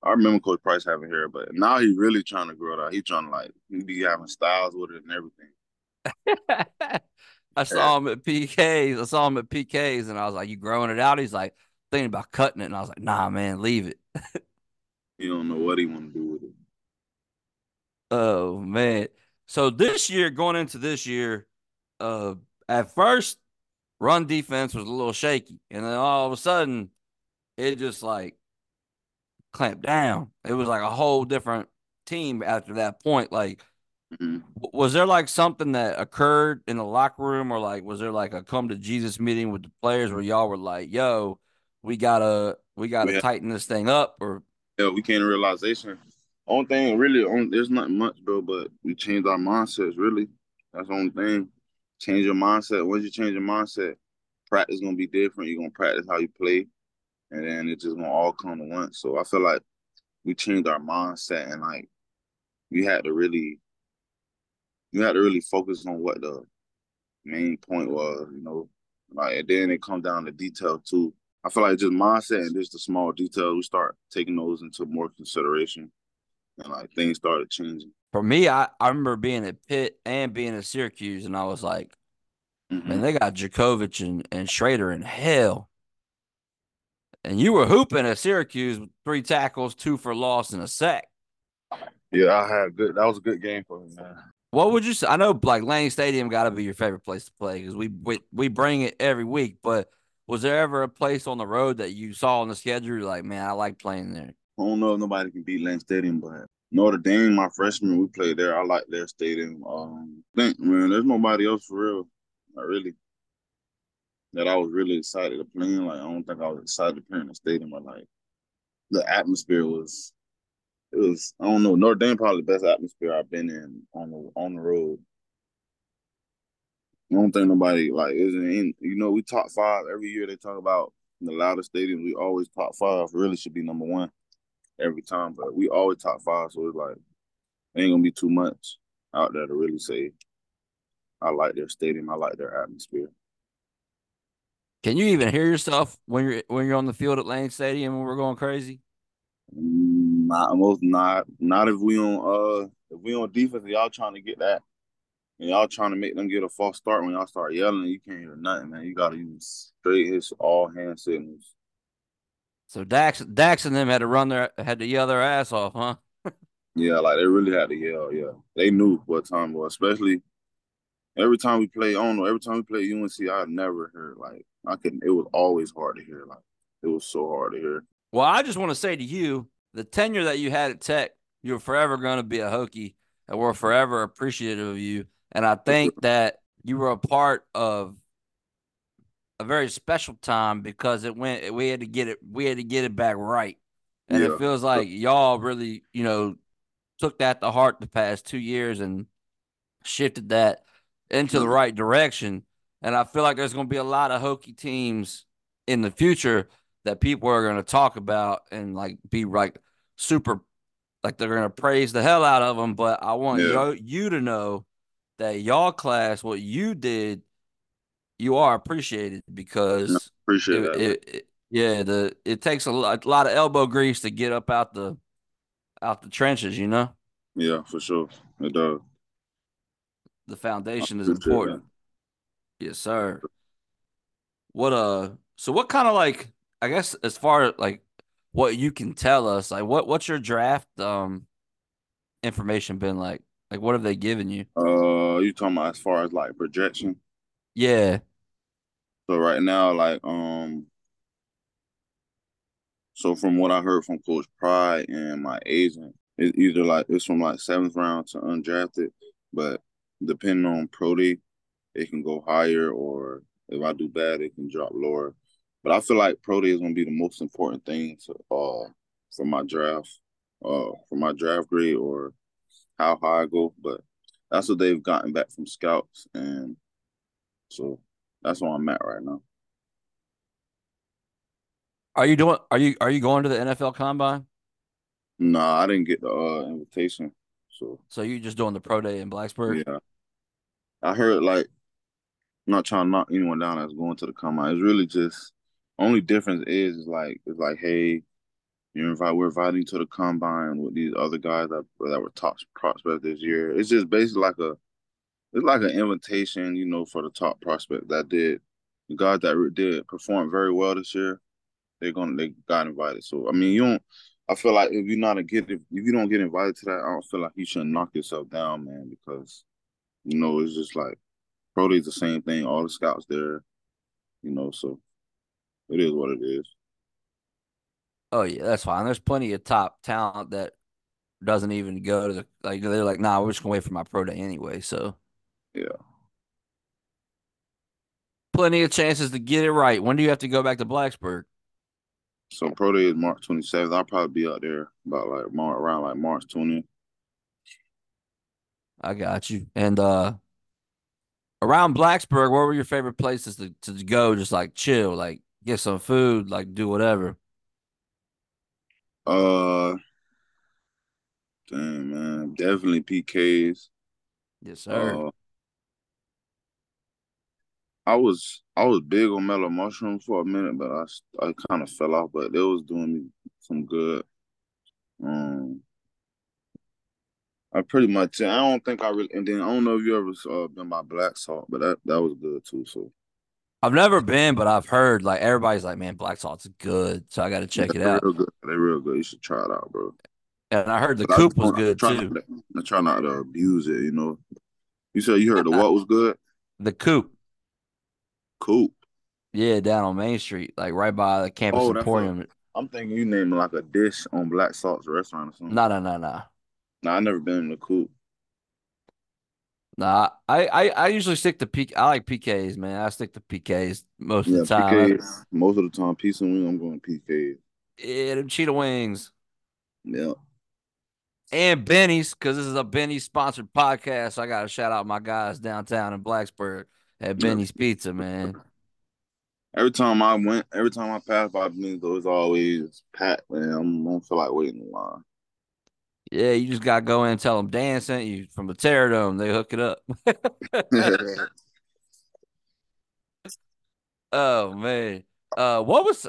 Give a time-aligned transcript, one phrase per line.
[0.04, 2.94] I remember Coach Price having hair, but now he really trying to grow it out.
[2.94, 7.00] He trying to like he be having styles with it and everything.
[7.56, 9.00] I saw him at PKs.
[9.00, 11.54] I saw him at PKs, and I was like, "You growing it out?" He's like,
[11.92, 14.00] thinking about cutting it, and I was like, "Nah, man, leave it."
[15.18, 16.54] he don't know what he want to do with it.
[18.10, 19.08] Oh man!
[19.48, 21.46] So this year, going into this year,
[22.00, 22.36] uh,
[22.68, 23.38] at first,
[24.00, 26.90] run defense was a little shaky, and then all of a sudden,
[27.58, 28.36] it just like
[29.52, 30.32] clamped down.
[30.46, 31.70] It was like a whole different
[32.06, 33.32] team after that point.
[33.32, 33.62] Like
[34.20, 34.40] Mm-hmm.
[34.74, 38.34] Was there like something that occurred in the locker room, or like was there like
[38.34, 41.40] a come to Jesus meeting with the players where y'all were like, "Yo,
[41.82, 43.22] we gotta we gotta yeah.
[43.22, 44.44] tighten this thing up," or
[44.78, 45.98] yeah, we came to realization.
[46.46, 49.98] Only thing really, on, there's not much, bro, but we changed our mindsets.
[49.98, 50.28] Really,
[50.74, 51.48] that's the only thing.
[52.00, 52.86] Change your mindset.
[52.86, 53.96] Once you change your mindset,
[54.48, 55.50] practice gonna be different.
[55.50, 56.68] You're gonna practice how you play,
[57.32, 59.00] and then it just gonna all come to once.
[59.00, 59.62] So I feel like
[60.24, 61.90] we changed our mindset, and like
[62.70, 63.60] we had to really
[64.92, 66.46] you had to really focus on what the
[67.26, 68.70] main point was, you know.
[69.14, 71.14] Like and then it comes down to detail too.
[71.44, 74.86] I feel like just mindset and just the small details, we start taking those into
[74.86, 75.92] more consideration
[76.60, 77.92] and like things started changing.
[78.12, 81.64] For me, I, I remember being at Pitt and being at Syracuse and I was
[81.64, 81.96] like,
[82.72, 82.88] mm-hmm.
[82.88, 85.70] man, they got Jurkovec and, and Shrader in hell.
[87.24, 91.08] And you were hooping at Syracuse with three tackles, two for loss, and a sack.
[92.12, 92.96] Yeah, I had good.
[92.96, 94.16] That was a good game for me, man.
[94.50, 95.08] What would you say?
[95.08, 97.88] I know like Lane Stadium got to be your favorite place to play because we,
[97.88, 99.58] we we bring it every week.
[99.64, 99.88] But
[100.28, 103.24] was there ever a place on the road that you saw on the schedule like,
[103.24, 104.34] man, I like playing there?
[104.60, 108.08] I don't know if nobody can beat Lane Stadium, but Notre Dame, my freshman, we
[108.08, 108.60] played there.
[108.60, 109.64] I like their stadium.
[109.66, 112.08] Um, think man, there's nobody else for real.
[112.54, 112.94] Not really.
[114.34, 115.86] That I was really excited to play in.
[115.86, 118.06] Like I don't think I was excited to play in the stadium, but like
[118.92, 120.14] the atmosphere was
[120.92, 124.12] it was I don't know Notre Dame probably the best atmosphere I've been in on
[124.12, 125.00] the on the road.
[127.12, 130.58] I don't think nobody like isn't you know we top five every year they talk
[130.58, 134.10] about the loudest stadiums we always top five really should be number one
[134.80, 136.96] every time but we always top five so it's like
[137.76, 138.78] ain't gonna be too much
[139.14, 140.12] out there to really say
[141.22, 143.12] I like their stadium I like their atmosphere.
[144.84, 147.94] Can you even hear yourself when you're when you're on the field at Lane Stadium
[147.94, 148.80] when we're going crazy?
[149.54, 154.16] Not most not not if we on uh if we on defense and y'all trying
[154.16, 154.64] to get that
[155.40, 158.00] and y'all trying to make them get a false start when y'all start yelling you
[158.00, 161.54] can't hear nothing man you gotta use straight his all hand signals.
[162.66, 165.74] So Dax Dax and them had to run their had to yell their ass off,
[165.76, 165.96] huh?
[166.76, 168.14] yeah, like they really had to yell.
[168.14, 169.74] Yeah, they knew what time was.
[169.74, 170.22] Especially
[171.18, 172.26] every time we play, I don't know.
[172.26, 175.04] Every time we play UNC, I never heard like I couldn't.
[175.06, 176.26] It was always hard to hear.
[176.28, 176.40] Like
[176.84, 177.84] it was so hard to hear.
[178.12, 181.12] Well, I just want to say to you, the tenure that you had at Tech,
[181.44, 182.96] you're forever going to be a Hokie,
[183.28, 185.06] and we're forever appreciative of you.
[185.32, 187.96] And I think that you were a part of
[189.40, 191.54] a very special time because it went.
[191.54, 192.20] We had to get it.
[192.30, 193.58] We had to get it back right,
[194.08, 194.34] and yeah.
[194.34, 196.36] it feels like y'all really, you know,
[197.00, 199.08] took that to heart the past two years and
[199.84, 200.64] shifted that
[201.12, 202.44] into the right direction.
[202.82, 205.26] And I feel like there's going to be a lot of Hokie teams
[205.68, 206.50] in the future
[206.86, 209.60] that people are going to talk about and like be like
[209.96, 210.42] super
[211.04, 213.70] like they're going to praise the hell out of them but i want yeah.
[213.70, 214.66] you, you to know
[215.20, 217.22] that y'all class what you did
[218.18, 223.10] you are appreciated because appreciate it, it, it, yeah the it takes a lot, a
[223.10, 224.98] lot of elbow grease to get up out the
[225.82, 226.90] out the trenches you know?
[227.36, 228.10] Yeah for sure.
[228.40, 228.82] It does
[230.32, 231.64] the foundation is important
[232.60, 232.66] that.
[232.66, 233.22] yes sir
[234.54, 237.82] what uh so what kind of like I guess as far as like
[238.34, 241.26] what you can tell us, like what what's your draft um
[242.24, 243.22] information been like?
[243.50, 244.46] Like what have they given you?
[244.56, 246.98] Uh you talking about as far as like projection?
[247.56, 248.00] Yeah.
[249.10, 250.68] So right now, like um
[252.94, 257.06] so from what I heard from Coach Pry and my agent, it's either like it's
[257.06, 258.92] from like seventh round to undrafted,
[259.34, 259.62] but
[260.04, 261.18] depending on pro day,
[261.76, 265.14] it can go higher or if I do bad, it can drop lower.
[265.64, 268.70] But I feel like pro day is gonna be the most important thing to uh
[269.16, 269.90] for my draft,
[270.44, 272.14] uh for my draft grade or
[272.78, 273.54] how high I go.
[273.62, 273.82] But
[274.30, 276.56] that's what they've gotten back from scouts, and
[277.50, 277.80] so
[278.24, 279.22] that's where I'm at right now.
[281.96, 282.38] Are you doing?
[282.50, 284.26] Are you are you going to the NFL Combine?
[285.20, 287.12] No, nah, I didn't get the uh, invitation.
[287.50, 289.64] So so you just doing the pro day in Blacksburg?
[289.68, 289.78] Yeah,
[290.84, 291.48] I heard like
[292.48, 294.54] not trying to knock anyone down that's going to the combine.
[294.54, 295.34] It's really just
[295.80, 298.04] only difference is, like it's like hey,
[298.74, 302.38] you're invite we're inviting to the combine with these other guys that that were top
[302.56, 303.52] prospects this year.
[303.52, 304.54] It's just basically like a
[305.34, 308.42] it's like an invitation, you know, for the top prospect that did
[308.90, 311.20] the guys that did perform very well this year.
[311.80, 313.04] They're gonna they got invited.
[313.04, 313.84] So I mean, you don't.
[314.30, 316.82] I feel like if you're not a get if, you don't get invited to that,
[316.86, 319.44] I don't feel like you shouldn't knock yourself down, man, because
[320.06, 320.98] you know it's just like
[321.54, 322.46] pro day's the same thing.
[322.46, 323.44] All the scouts there,
[324.24, 324.80] you know, so
[325.70, 326.46] it is what it is.
[328.12, 328.86] Oh yeah, that's fine.
[328.86, 330.54] There's plenty of top talent that
[331.24, 333.84] doesn't even go to the like they're like, nah, we're just gonna wait for my
[333.84, 334.60] pro day anyway.
[334.60, 334.96] So
[335.54, 335.66] yeah.
[338.34, 339.84] Plenty of chances to get it right.
[339.84, 341.24] When do you have to go back to Blacksburg?
[342.32, 343.76] So pro day is March 27th.
[343.76, 346.64] I'll probably be out there about like March around like March 20th.
[348.82, 349.48] I got you.
[349.56, 350.14] And uh
[351.42, 354.16] around Blacksburg, where were your favorite places to, to go?
[354.16, 357.18] Just like chill, like get some food, like do whatever.
[359.06, 359.78] Uh
[361.48, 362.34] damn man.
[362.36, 363.70] Definitely PKs.
[364.42, 365.02] Yes, sir.
[365.06, 365.12] Uh,
[367.86, 370.86] I was I was big on mellow mushroom for a minute, but I
[371.28, 372.12] I kind of fell off.
[372.14, 373.04] But it was doing me
[373.40, 374.04] some good.
[375.04, 375.62] Um,
[377.54, 379.98] I pretty much I don't think I really and then I don't know if you
[379.98, 382.66] ever uh, been by Black Salt, but that that was good too.
[382.66, 382.92] So
[383.64, 387.30] I've never been, but I've heard like everybody's like, man, Black Salt's good, so I
[387.30, 388.04] got to check it out.
[388.04, 388.30] Real good.
[388.44, 388.98] They're real good.
[388.98, 389.94] You should try it out, bro.
[390.50, 392.22] And I heard the but coop I, was good I too.
[392.58, 394.18] I try not to abuse it, you know.
[394.94, 396.18] You said you heard the what was good?
[396.60, 397.12] The coop.
[398.40, 398.72] Coop.
[399.34, 402.28] Yeah, down on Main Street, like right by the campus oh, emporium.
[402.56, 405.56] i am thinking you named like a dish on Black Salt's restaurant or something.
[405.56, 406.22] No, no, no, no.
[406.84, 407.90] No, I never been in the coop.
[409.78, 411.74] Nah, I, I, I usually stick to PK.
[411.76, 412.82] I like PKs, man.
[412.82, 414.74] I stick to PKs most yeah, of the time.
[414.74, 417.38] PKs, most of the time, pizza wing, I'm going PKs.
[417.78, 419.12] Yeah, them cheetah wings.
[419.84, 420.14] Yeah.
[421.32, 424.14] And Benny's, because this is a Benny's sponsored podcast.
[424.14, 426.66] So I got to shout out my guys downtown in Blacksburg
[427.00, 428.36] at Benny's Pizza, man.
[429.56, 433.50] Every time I went, every time I passed by Benny's, it was always packed, man.
[433.50, 435.04] I don't feel like waiting in line.
[436.12, 439.18] Yeah, you just gotta go in and tell them Dan sent you from the Terrordome.
[439.18, 439.80] They hook it up.
[444.12, 445.04] oh man,
[445.38, 446.06] uh, what was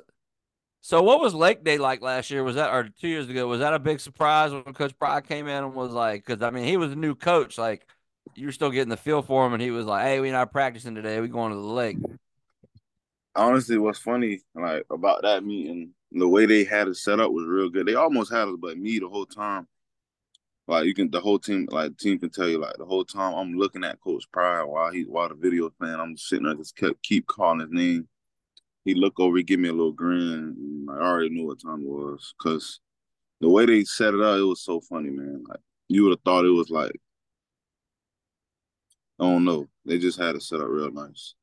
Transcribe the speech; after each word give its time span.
so? 0.81 1.05
What 1.05 1.21
was 1.21 1.35
Lake 1.35 1.63
Day 1.63 1.79
like 1.79 2.03
last 2.03 2.33
year? 2.33 2.43
Was 2.43 2.57
that 2.57 2.75
or 2.75 2.89
two 3.01 3.07
years 3.07 3.29
ago? 3.29 3.47
Was 3.47 3.61
that 3.61 3.75
a 3.75 3.79
big 3.79 4.01
surprise 4.01 4.51
when 4.53 4.65
Coach 4.75 4.99
Pry 4.99 5.21
came 5.21 5.47
in 5.47 5.63
and 5.63 5.73
was 5.73 5.93
like, 5.93 6.27
because 6.27 6.43
I 6.43 6.51
mean, 6.51 6.65
he 6.65 6.77
was 6.77 6.91
a 6.91 6.97
new 6.97 7.15
coach. 7.15 7.57
Like, 7.57 7.87
you 8.35 8.47
were 8.47 8.53
still 8.53 8.71
getting 8.71 8.89
the 8.89 8.97
feel 8.97 9.23
for 9.23 9.47
him, 9.47 9.53
and 9.53 9.63
he 9.63 9.71
was 9.71 9.87
like, 9.87 10.03
"Hey, 10.03 10.19
we're 10.19 10.33
not 10.33 10.51
practicing 10.51 10.97
today. 10.97 11.21
We 11.21 11.29
going 11.29 11.53
to 11.53 11.57
the 11.59 11.63
lake." 11.63 11.99
Honestly, 13.37 13.79
what's 13.79 14.01
funny 14.01 14.41
like 14.57 14.85
about 14.91 15.23
that 15.23 15.45
meeting, 15.45 15.91
the 16.11 16.29
way 16.29 16.47
they 16.47 16.65
had 16.65 16.89
it 16.89 16.97
set 16.97 17.21
up 17.21 17.31
was 17.31 17.47
real 17.47 17.71
good. 17.71 17.87
They 17.87 17.95
almost 17.95 18.33
had 18.33 18.49
us, 18.49 18.57
but 18.61 18.77
me 18.77 18.99
the 18.99 19.09
whole 19.09 19.27
time. 19.27 19.69
Like 20.69 20.87
you 20.87 20.95
can, 20.95 21.11
the 21.11 21.21
whole 21.21 21.39
team, 21.39 21.67
like 21.71 21.97
team 21.99 22.19
can 22.19 22.31
tell 22.31 22.49
you, 22.49 22.59
like 22.59 22.77
the 22.79 22.85
whole 22.85 23.05
time 23.05 23.35
I'm 23.35 23.55
looking 23.55 23.85
at 23.85 24.01
Coach 24.01 24.25
Pry 24.33 24.63
while 24.63 24.93
he 24.93 25.03
while 25.03 25.29
the 25.29 25.35
video 25.35 25.71
playing, 25.71 25.99
I'm 25.99 26.17
sitting 26.17 26.45
there 26.45 26.55
just 26.55 26.77
kept 26.77 27.03
keep 27.03 27.27
calling 27.27 27.61
his 27.61 27.71
name. 27.71 28.09
He 28.85 28.95
look 28.95 29.19
over, 29.21 29.37
he 29.37 29.43
give 29.43 29.61
me 29.61 29.69
a 29.69 29.73
little 29.73 29.93
grin. 29.93 30.87
I 30.91 30.95
already 30.95 31.31
knew 31.31 31.47
what 31.47 31.61
time 31.61 31.83
it 31.83 31.89
was 31.89 32.35
because 32.39 32.81
the 33.41 33.49
way 33.49 33.67
they 33.67 33.85
set 33.85 34.15
it 34.15 34.21
up, 34.21 34.39
it 34.39 34.43
was 34.43 34.63
so 34.63 34.81
funny, 34.81 35.11
man. 35.11 35.45
Like 35.49 35.61
you 35.89 36.05
would 36.05 36.11
have 36.11 36.23
thought 36.25 36.45
it 36.45 36.51
was 36.51 36.71
like 36.71 37.01
I 39.23 39.25
don't 39.25 39.45
know. 39.45 39.69
They 39.85 39.99
just 39.99 40.19
had 40.19 40.35
it 40.35 40.43
set 40.43 40.61
up 40.61 40.69
real 40.69 40.91
nice. 40.91 41.35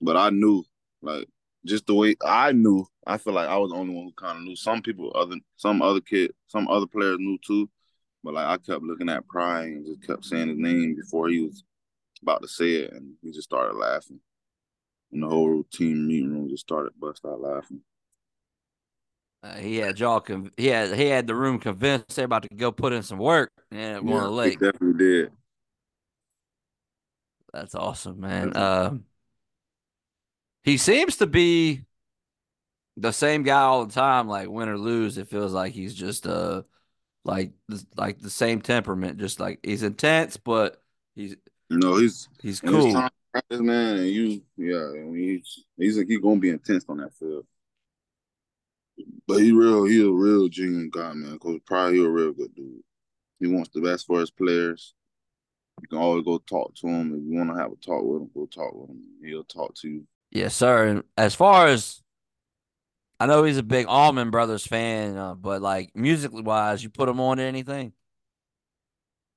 But 0.00 0.16
I 0.16 0.30
knew, 0.30 0.64
like, 1.00 1.28
just 1.64 1.86
the 1.86 1.94
way 1.94 2.16
I 2.24 2.50
knew, 2.50 2.86
I 3.06 3.18
feel 3.18 3.32
like 3.32 3.48
I 3.48 3.56
was 3.56 3.70
the 3.70 3.76
only 3.76 3.94
one 3.94 4.04
who 4.06 4.12
kind 4.12 4.38
of 4.38 4.44
knew. 4.44 4.56
Some 4.56 4.82
people, 4.82 5.12
other 5.14 5.36
some 5.56 5.82
other 5.82 6.00
kid, 6.00 6.32
some 6.46 6.68
other 6.68 6.86
players 6.86 7.18
knew 7.18 7.38
too. 7.44 7.68
But 8.22 8.34
like 8.34 8.46
I 8.46 8.56
kept 8.56 8.82
looking 8.82 9.08
at 9.08 9.26
Pry 9.26 9.64
and 9.64 9.86
just 9.86 10.06
kept 10.06 10.24
saying 10.24 10.48
his 10.48 10.58
name 10.58 10.96
before 10.96 11.28
he 11.28 11.40
was 11.40 11.62
about 12.22 12.42
to 12.42 12.48
say 12.48 12.72
it, 12.76 12.92
and 12.92 13.14
he 13.22 13.30
just 13.30 13.48
started 13.48 13.76
laughing. 13.76 14.20
And 15.12 15.22
the 15.22 15.28
whole 15.28 15.64
team 15.72 16.08
meeting 16.08 16.32
room 16.32 16.48
just 16.48 16.62
started 16.62 16.92
bust 16.98 17.24
out 17.26 17.40
laughing. 17.40 17.80
Uh, 19.42 19.56
he 19.56 19.76
had 19.76 20.00
y'all. 20.00 20.20
Con- 20.20 20.50
he 20.56 20.68
had 20.68 20.94
he 20.94 21.06
had 21.06 21.26
the 21.26 21.34
room 21.34 21.58
convinced 21.58 22.16
they're 22.16 22.24
about 22.24 22.44
to 22.44 22.54
go 22.54 22.72
put 22.72 22.94
in 22.94 23.02
some 23.02 23.18
work 23.18 23.52
and 23.70 24.08
yeah, 24.08 24.20
the 24.20 24.30
lake. 24.30 24.58
Definitely 24.58 25.04
did. 25.04 25.32
That's 27.52 27.74
awesome, 27.74 28.20
man. 28.20 28.52
Uh, 28.56 28.94
he 30.64 30.78
seems 30.78 31.18
to 31.18 31.26
be 31.26 31.82
the 32.96 33.12
same 33.12 33.42
guy 33.42 33.60
all 33.60 33.86
the 33.86 33.92
time. 33.92 34.28
Like 34.28 34.48
win 34.48 34.68
or 34.68 34.78
lose, 34.78 35.18
it 35.18 35.28
feels 35.28 35.52
like 35.52 35.72
he's 35.72 35.94
just 35.94 36.26
uh 36.26 36.62
like 37.24 37.52
like 37.96 38.20
the 38.20 38.30
same 38.30 38.60
temperament. 38.60 39.18
Just 39.18 39.40
like 39.40 39.60
he's 39.62 39.82
intense, 39.82 40.36
but 40.36 40.82
he's 41.14 41.36
no, 41.70 41.96
he's 41.96 42.28
he's 42.42 42.60
cool. 42.60 42.92
Practice, 43.32 43.60
man, 43.60 43.96
and 43.96 44.06
you, 44.06 44.42
yeah, 44.56 44.92
he's 45.12 45.64
he's 45.76 45.96
he's 45.96 46.20
gonna 46.20 46.38
be 46.38 46.50
intense 46.50 46.84
on 46.88 46.98
that 46.98 47.12
field. 47.14 47.44
But 49.26 49.38
he 49.38 49.50
real, 49.50 49.84
he 49.86 50.06
a 50.06 50.10
real 50.10 50.48
genuine 50.48 50.88
guy, 50.88 51.12
man. 51.14 51.36
Cause 51.40 51.58
probably 51.66 51.98
he 51.98 52.04
a 52.04 52.08
real 52.08 52.32
good 52.32 52.54
dude. 52.54 52.82
He 53.40 53.48
wants 53.48 53.70
the 53.74 53.80
best 53.80 54.06
for 54.06 54.20
his 54.20 54.30
players. 54.30 54.94
You 55.82 55.88
can 55.88 55.98
always 55.98 56.24
go 56.24 56.38
talk 56.38 56.76
to 56.76 56.86
him. 56.86 57.12
If 57.12 57.24
you 57.24 57.36
want 57.36 57.50
to 57.50 57.60
have 57.60 57.72
a 57.72 57.76
talk 57.76 58.04
with 58.04 58.22
him, 58.22 58.30
go 58.32 58.46
talk 58.46 58.72
with 58.72 58.90
him. 58.90 59.02
He'll 59.24 59.42
talk 59.42 59.74
to 59.76 59.88
you. 59.88 60.06
Yes, 60.30 60.54
sir. 60.54 60.86
And 60.86 61.02
as 61.16 61.34
far 61.34 61.66
as 61.66 62.03
I 63.20 63.26
know, 63.26 63.44
he's 63.44 63.58
a 63.58 63.62
big 63.62 63.86
Allman 63.86 64.30
Brothers 64.30 64.66
fan, 64.66 65.16
uh, 65.16 65.34
but 65.34 65.62
like 65.62 65.94
musically 65.94 66.42
wise, 66.42 66.82
you 66.82 66.90
put 66.90 67.08
him 67.08 67.20
on 67.20 67.36
to 67.36 67.42
anything? 67.42 67.92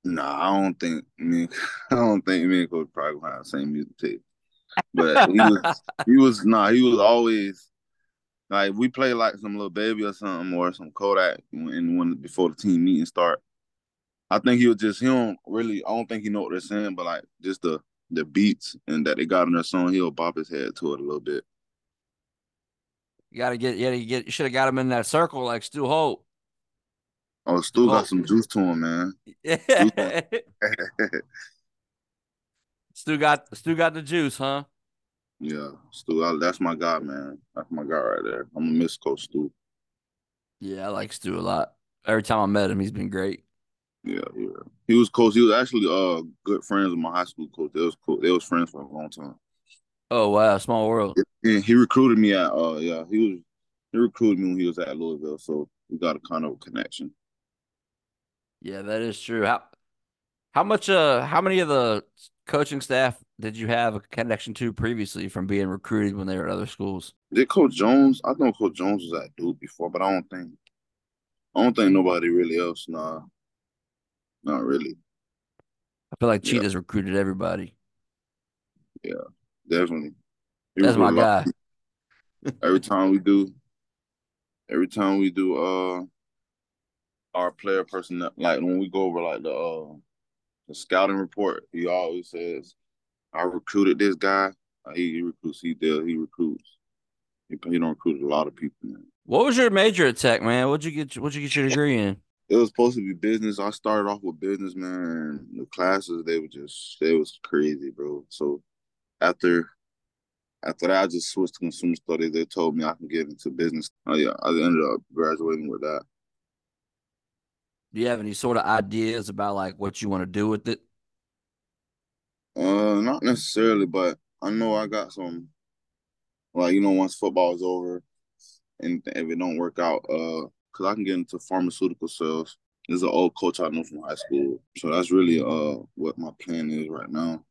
Nah, 0.04 0.50
I 0.50 0.60
don't 0.60 0.78
think 0.78 1.04
me. 1.18 1.48
I 1.90 1.94
don't 1.94 2.22
think 2.22 2.46
me 2.46 2.60
and 2.60 2.70
Coach 2.70 2.88
probably 2.92 3.20
gonna 3.20 3.34
have 3.34 3.44
the 3.44 3.48
same 3.48 3.72
music 3.72 3.96
tape. 3.98 4.22
But 4.94 5.30
he 5.30 5.38
was, 5.38 5.82
he 6.06 6.16
was 6.16 6.44
nah. 6.44 6.70
He 6.70 6.82
was 6.82 6.98
always 6.98 7.68
like 8.50 8.72
we 8.74 8.88
play 8.88 9.12
like 9.14 9.36
some 9.38 9.58
Lil 9.58 9.70
Baby 9.70 10.04
or 10.04 10.12
something 10.12 10.56
or 10.56 10.72
some 10.72 10.90
Kodak 10.92 11.40
and 11.52 11.98
when 11.98 12.14
before 12.14 12.50
the 12.50 12.56
team 12.56 12.84
meeting 12.84 13.06
start 13.06 13.42
I 14.30 14.38
think 14.38 14.60
he 14.60 14.66
was 14.66 14.76
just 14.76 15.00
he 15.00 15.06
don't 15.06 15.38
really. 15.46 15.82
I 15.84 15.88
don't 15.90 16.06
think 16.06 16.22
he 16.22 16.28
know 16.28 16.42
what 16.42 16.50
they're 16.50 16.60
saying, 16.60 16.94
but 16.94 17.06
like 17.06 17.24
just 17.42 17.62
the 17.62 17.80
the 18.10 18.24
beats 18.24 18.76
and 18.86 19.06
that 19.06 19.16
they 19.16 19.26
got 19.26 19.46
in 19.46 19.54
their 19.54 19.62
song, 19.62 19.92
he'll 19.92 20.10
bop 20.10 20.36
his 20.36 20.48
head 20.48 20.76
to 20.76 20.94
it 20.94 21.00
a 21.00 21.02
little 21.02 21.20
bit. 21.20 21.44
You 23.30 23.38
gotta 23.38 23.56
get, 23.56 23.76
yeah, 23.76 23.90
you 23.90 24.06
get, 24.06 24.26
you 24.26 24.32
should 24.32 24.46
have 24.46 24.52
got 24.52 24.68
him 24.68 24.78
in 24.78 24.88
that 24.88 25.06
circle 25.06 25.44
like 25.44 25.62
Stu 25.62 25.86
Holt. 25.86 26.24
Oh, 27.46 27.60
Stu 27.60 27.86
got 27.86 28.06
some 28.06 28.24
juice 28.24 28.46
to 28.48 28.58
him, 28.58 28.80
man. 28.80 29.14
Yeah. 29.42 30.20
Stu 32.94 33.16
got 33.16 33.56
Stu 33.56 33.74
got 33.74 33.94
the 33.94 34.02
juice, 34.02 34.36
huh? 34.38 34.64
yeah, 35.40 35.70
Stu, 35.90 36.24
I, 36.24 36.36
that's 36.40 36.60
my 36.60 36.74
guy, 36.74 36.98
man. 36.98 37.38
That's 37.54 37.70
my 37.70 37.84
guy 37.84 37.98
right 37.98 38.24
there. 38.24 38.48
I'm 38.56 38.64
gonna 38.66 38.78
miss 38.78 38.96
Coach 38.96 39.22
Stu. 39.22 39.52
Yeah, 40.60 40.86
I 40.86 40.88
like 40.88 41.12
Stu 41.12 41.38
a 41.38 41.40
lot. 41.40 41.74
Every 42.06 42.22
time 42.22 42.40
I 42.40 42.46
met 42.46 42.70
him, 42.70 42.80
he's 42.80 42.90
been 42.90 43.08
great. 43.08 43.44
Yeah, 44.02 44.20
yeah. 44.36 44.48
He 44.86 44.94
was 44.94 45.08
coach. 45.08 45.34
He 45.34 45.40
was 45.42 45.54
actually 45.54 45.86
uh 45.88 46.22
good 46.44 46.64
friends 46.64 46.90
with 46.90 46.98
my 46.98 47.10
high 47.12 47.24
school 47.24 47.48
coach. 47.48 47.70
They 47.72 47.82
was 47.82 47.96
cool. 48.04 48.20
They 48.20 48.30
was 48.30 48.44
friends 48.44 48.70
for 48.70 48.80
a 48.80 48.88
long 48.88 49.10
time. 49.10 49.34
Oh 50.10 50.30
wow, 50.30 50.58
small 50.58 50.88
world. 50.88 51.18
And 51.44 51.62
he 51.62 51.74
recruited 51.74 52.18
me 52.18 52.32
at 52.32 52.50
uh 52.50 52.76
yeah, 52.76 53.04
he 53.10 53.18
was 53.18 53.38
he 53.92 53.98
recruited 53.98 54.38
me 54.38 54.48
when 54.50 54.60
he 54.60 54.66
was 54.66 54.78
at 54.78 54.96
Louisville, 54.96 55.38
so 55.38 55.68
we 55.88 55.98
got 55.98 56.16
a 56.16 56.20
kind 56.20 56.44
of 56.44 56.58
connection. 56.60 57.12
Yeah, 58.60 58.82
that 58.82 59.02
is 59.02 59.20
true. 59.20 59.44
How 59.44 59.62
how 60.52 60.64
much 60.64 60.88
uh 60.88 61.22
how 61.24 61.40
many 61.40 61.60
of 61.60 61.68
the 61.68 62.04
coaching 62.46 62.80
staff 62.80 63.18
did 63.38 63.56
you 63.56 63.66
have 63.68 63.94
a 63.94 64.00
connection 64.00 64.54
to 64.54 64.72
previously 64.72 65.28
from 65.28 65.46
being 65.46 65.68
recruited 65.68 66.16
when 66.16 66.26
they 66.26 66.36
were 66.36 66.48
at 66.48 66.52
other 66.52 66.66
schools? 66.66 67.14
Did 67.32 67.48
Coach 67.48 67.74
Jones? 67.74 68.20
I 68.24 68.32
know 68.38 68.52
Coach 68.52 68.74
Jones 68.74 69.04
was 69.10 69.22
at 69.22 69.36
Duke 69.36 69.60
before, 69.60 69.90
but 69.90 70.02
I 70.02 70.10
don't 70.10 70.28
think 70.30 70.52
I 71.54 71.62
don't 71.62 71.76
think 71.76 71.92
nobody 71.92 72.28
really 72.28 72.58
else. 72.58 72.86
Nah, 72.88 73.20
not 74.42 74.64
really. 74.64 74.96
I 76.12 76.16
feel 76.18 76.28
like 76.28 76.44
Yeah. 76.44 76.52
Cheetah's 76.52 76.74
recruited 76.76 77.16
everybody. 77.16 77.74
Definitely. 79.68 80.12
He 80.74 80.82
That's 80.82 80.96
my 80.96 81.08
recruited 81.10 81.24
a 81.24 81.26
lot. 81.26 81.44
guy. 81.44 82.54
every 82.62 82.80
time 82.80 83.10
we 83.10 83.18
do 83.18 83.52
every 84.70 84.86
time 84.88 85.18
we 85.18 85.30
do 85.30 85.56
uh 85.56 86.02
our 87.34 87.50
player 87.50 87.84
person 87.84 88.20
like 88.36 88.60
when 88.60 88.78
we 88.78 88.88
go 88.88 89.02
over 89.02 89.20
like 89.20 89.42
the 89.42 89.50
uh 89.52 89.92
the 90.68 90.74
scouting 90.74 91.16
report 91.16 91.64
he 91.72 91.86
always 91.88 92.30
says 92.30 92.74
i 93.34 93.42
recruited 93.42 93.98
this 93.98 94.14
guy 94.14 94.50
he, 94.94 95.12
he 95.14 95.22
recruits 95.22 95.60
he 95.60 95.74
does 95.74 96.06
he 96.06 96.16
recruits 96.16 96.76
he, 97.48 97.56
he 97.70 97.78
don't 97.78 97.88
recruit 97.90 98.22
a 98.22 98.26
lot 98.26 98.46
of 98.46 98.54
people 98.54 98.76
man. 98.84 99.04
What 99.24 99.44
was 99.44 99.56
your 99.58 99.68
major 99.70 100.06
at 100.06 100.16
Tech, 100.16 100.40
man? 100.42 100.68
What'd 100.68 100.84
you 100.84 100.90
get? 101.04 101.20
What'd 101.20 101.34
you 101.34 101.42
get 101.42 101.54
your 101.56 101.68
degree 101.68 101.98
in? 101.98 102.16
it 102.48 102.56
was 102.56 102.68
supposed 102.68 102.96
to 102.96 103.06
be 103.06 103.12
business 103.12 103.58
i 103.58 103.68
started 103.70 104.08
off 104.08 104.22
with 104.22 104.40
business 104.40 104.74
man 104.74 105.46
the 105.54 105.66
classes 105.66 106.24
they 106.24 106.38
were 106.38 106.48
just 106.48 106.96
they 107.00 107.12
was 107.14 107.38
crazy 107.42 107.90
bro 107.90 108.24
so 108.30 108.62
after 109.20 109.70
after 110.64 110.88
that, 110.88 111.04
I 111.04 111.06
just 111.06 111.30
switched 111.30 111.54
to 111.54 111.60
consumer 111.60 111.96
studies. 111.96 112.32
They 112.32 112.44
told 112.44 112.76
me 112.76 112.84
I 112.84 112.94
can 112.94 113.08
get 113.08 113.28
into 113.28 113.50
business. 113.50 113.90
Oh 114.06 114.16
yeah, 114.16 114.32
I 114.42 114.50
ended 114.50 114.84
up 114.84 115.00
graduating 115.14 115.68
with 115.68 115.82
that. 115.82 116.02
Do 117.92 118.00
you 118.00 118.08
have 118.08 118.20
any 118.20 118.34
sort 118.34 118.56
of 118.56 118.64
ideas 118.64 119.28
about 119.28 119.54
like 119.54 119.76
what 119.76 120.02
you 120.02 120.08
want 120.08 120.22
to 120.22 120.26
do 120.26 120.48
with 120.48 120.68
it? 120.68 120.80
Uh, 122.56 123.00
not 123.00 123.22
necessarily, 123.22 123.86
but 123.86 124.18
I 124.42 124.50
know 124.50 124.74
I 124.74 124.86
got 124.86 125.12
some. 125.12 125.48
Like 126.54 126.74
you 126.74 126.80
know, 126.80 126.90
once 126.90 127.14
football 127.14 127.54
is 127.54 127.62
over, 127.62 128.02
and 128.80 129.02
if 129.06 129.30
it 129.30 129.38
don't 129.38 129.58
work 129.58 129.78
out, 129.78 130.04
uh, 130.10 130.48
cause 130.72 130.86
I 130.86 130.94
can 130.94 131.04
get 131.04 131.16
into 131.16 131.38
pharmaceutical 131.40 132.08
sales. 132.08 132.58
There's 132.88 133.02
an 133.02 133.10
old 133.10 133.34
coach 133.36 133.60
I 133.60 133.68
know 133.68 133.84
from 133.84 134.02
high 134.02 134.16
school, 134.16 134.62
so 134.78 134.90
that's 134.90 135.12
really 135.12 135.40
uh 135.40 135.82
what 135.96 136.18
my 136.18 136.30
plan 136.40 136.70
is 136.70 136.88
right 136.88 137.10
now. 137.10 137.44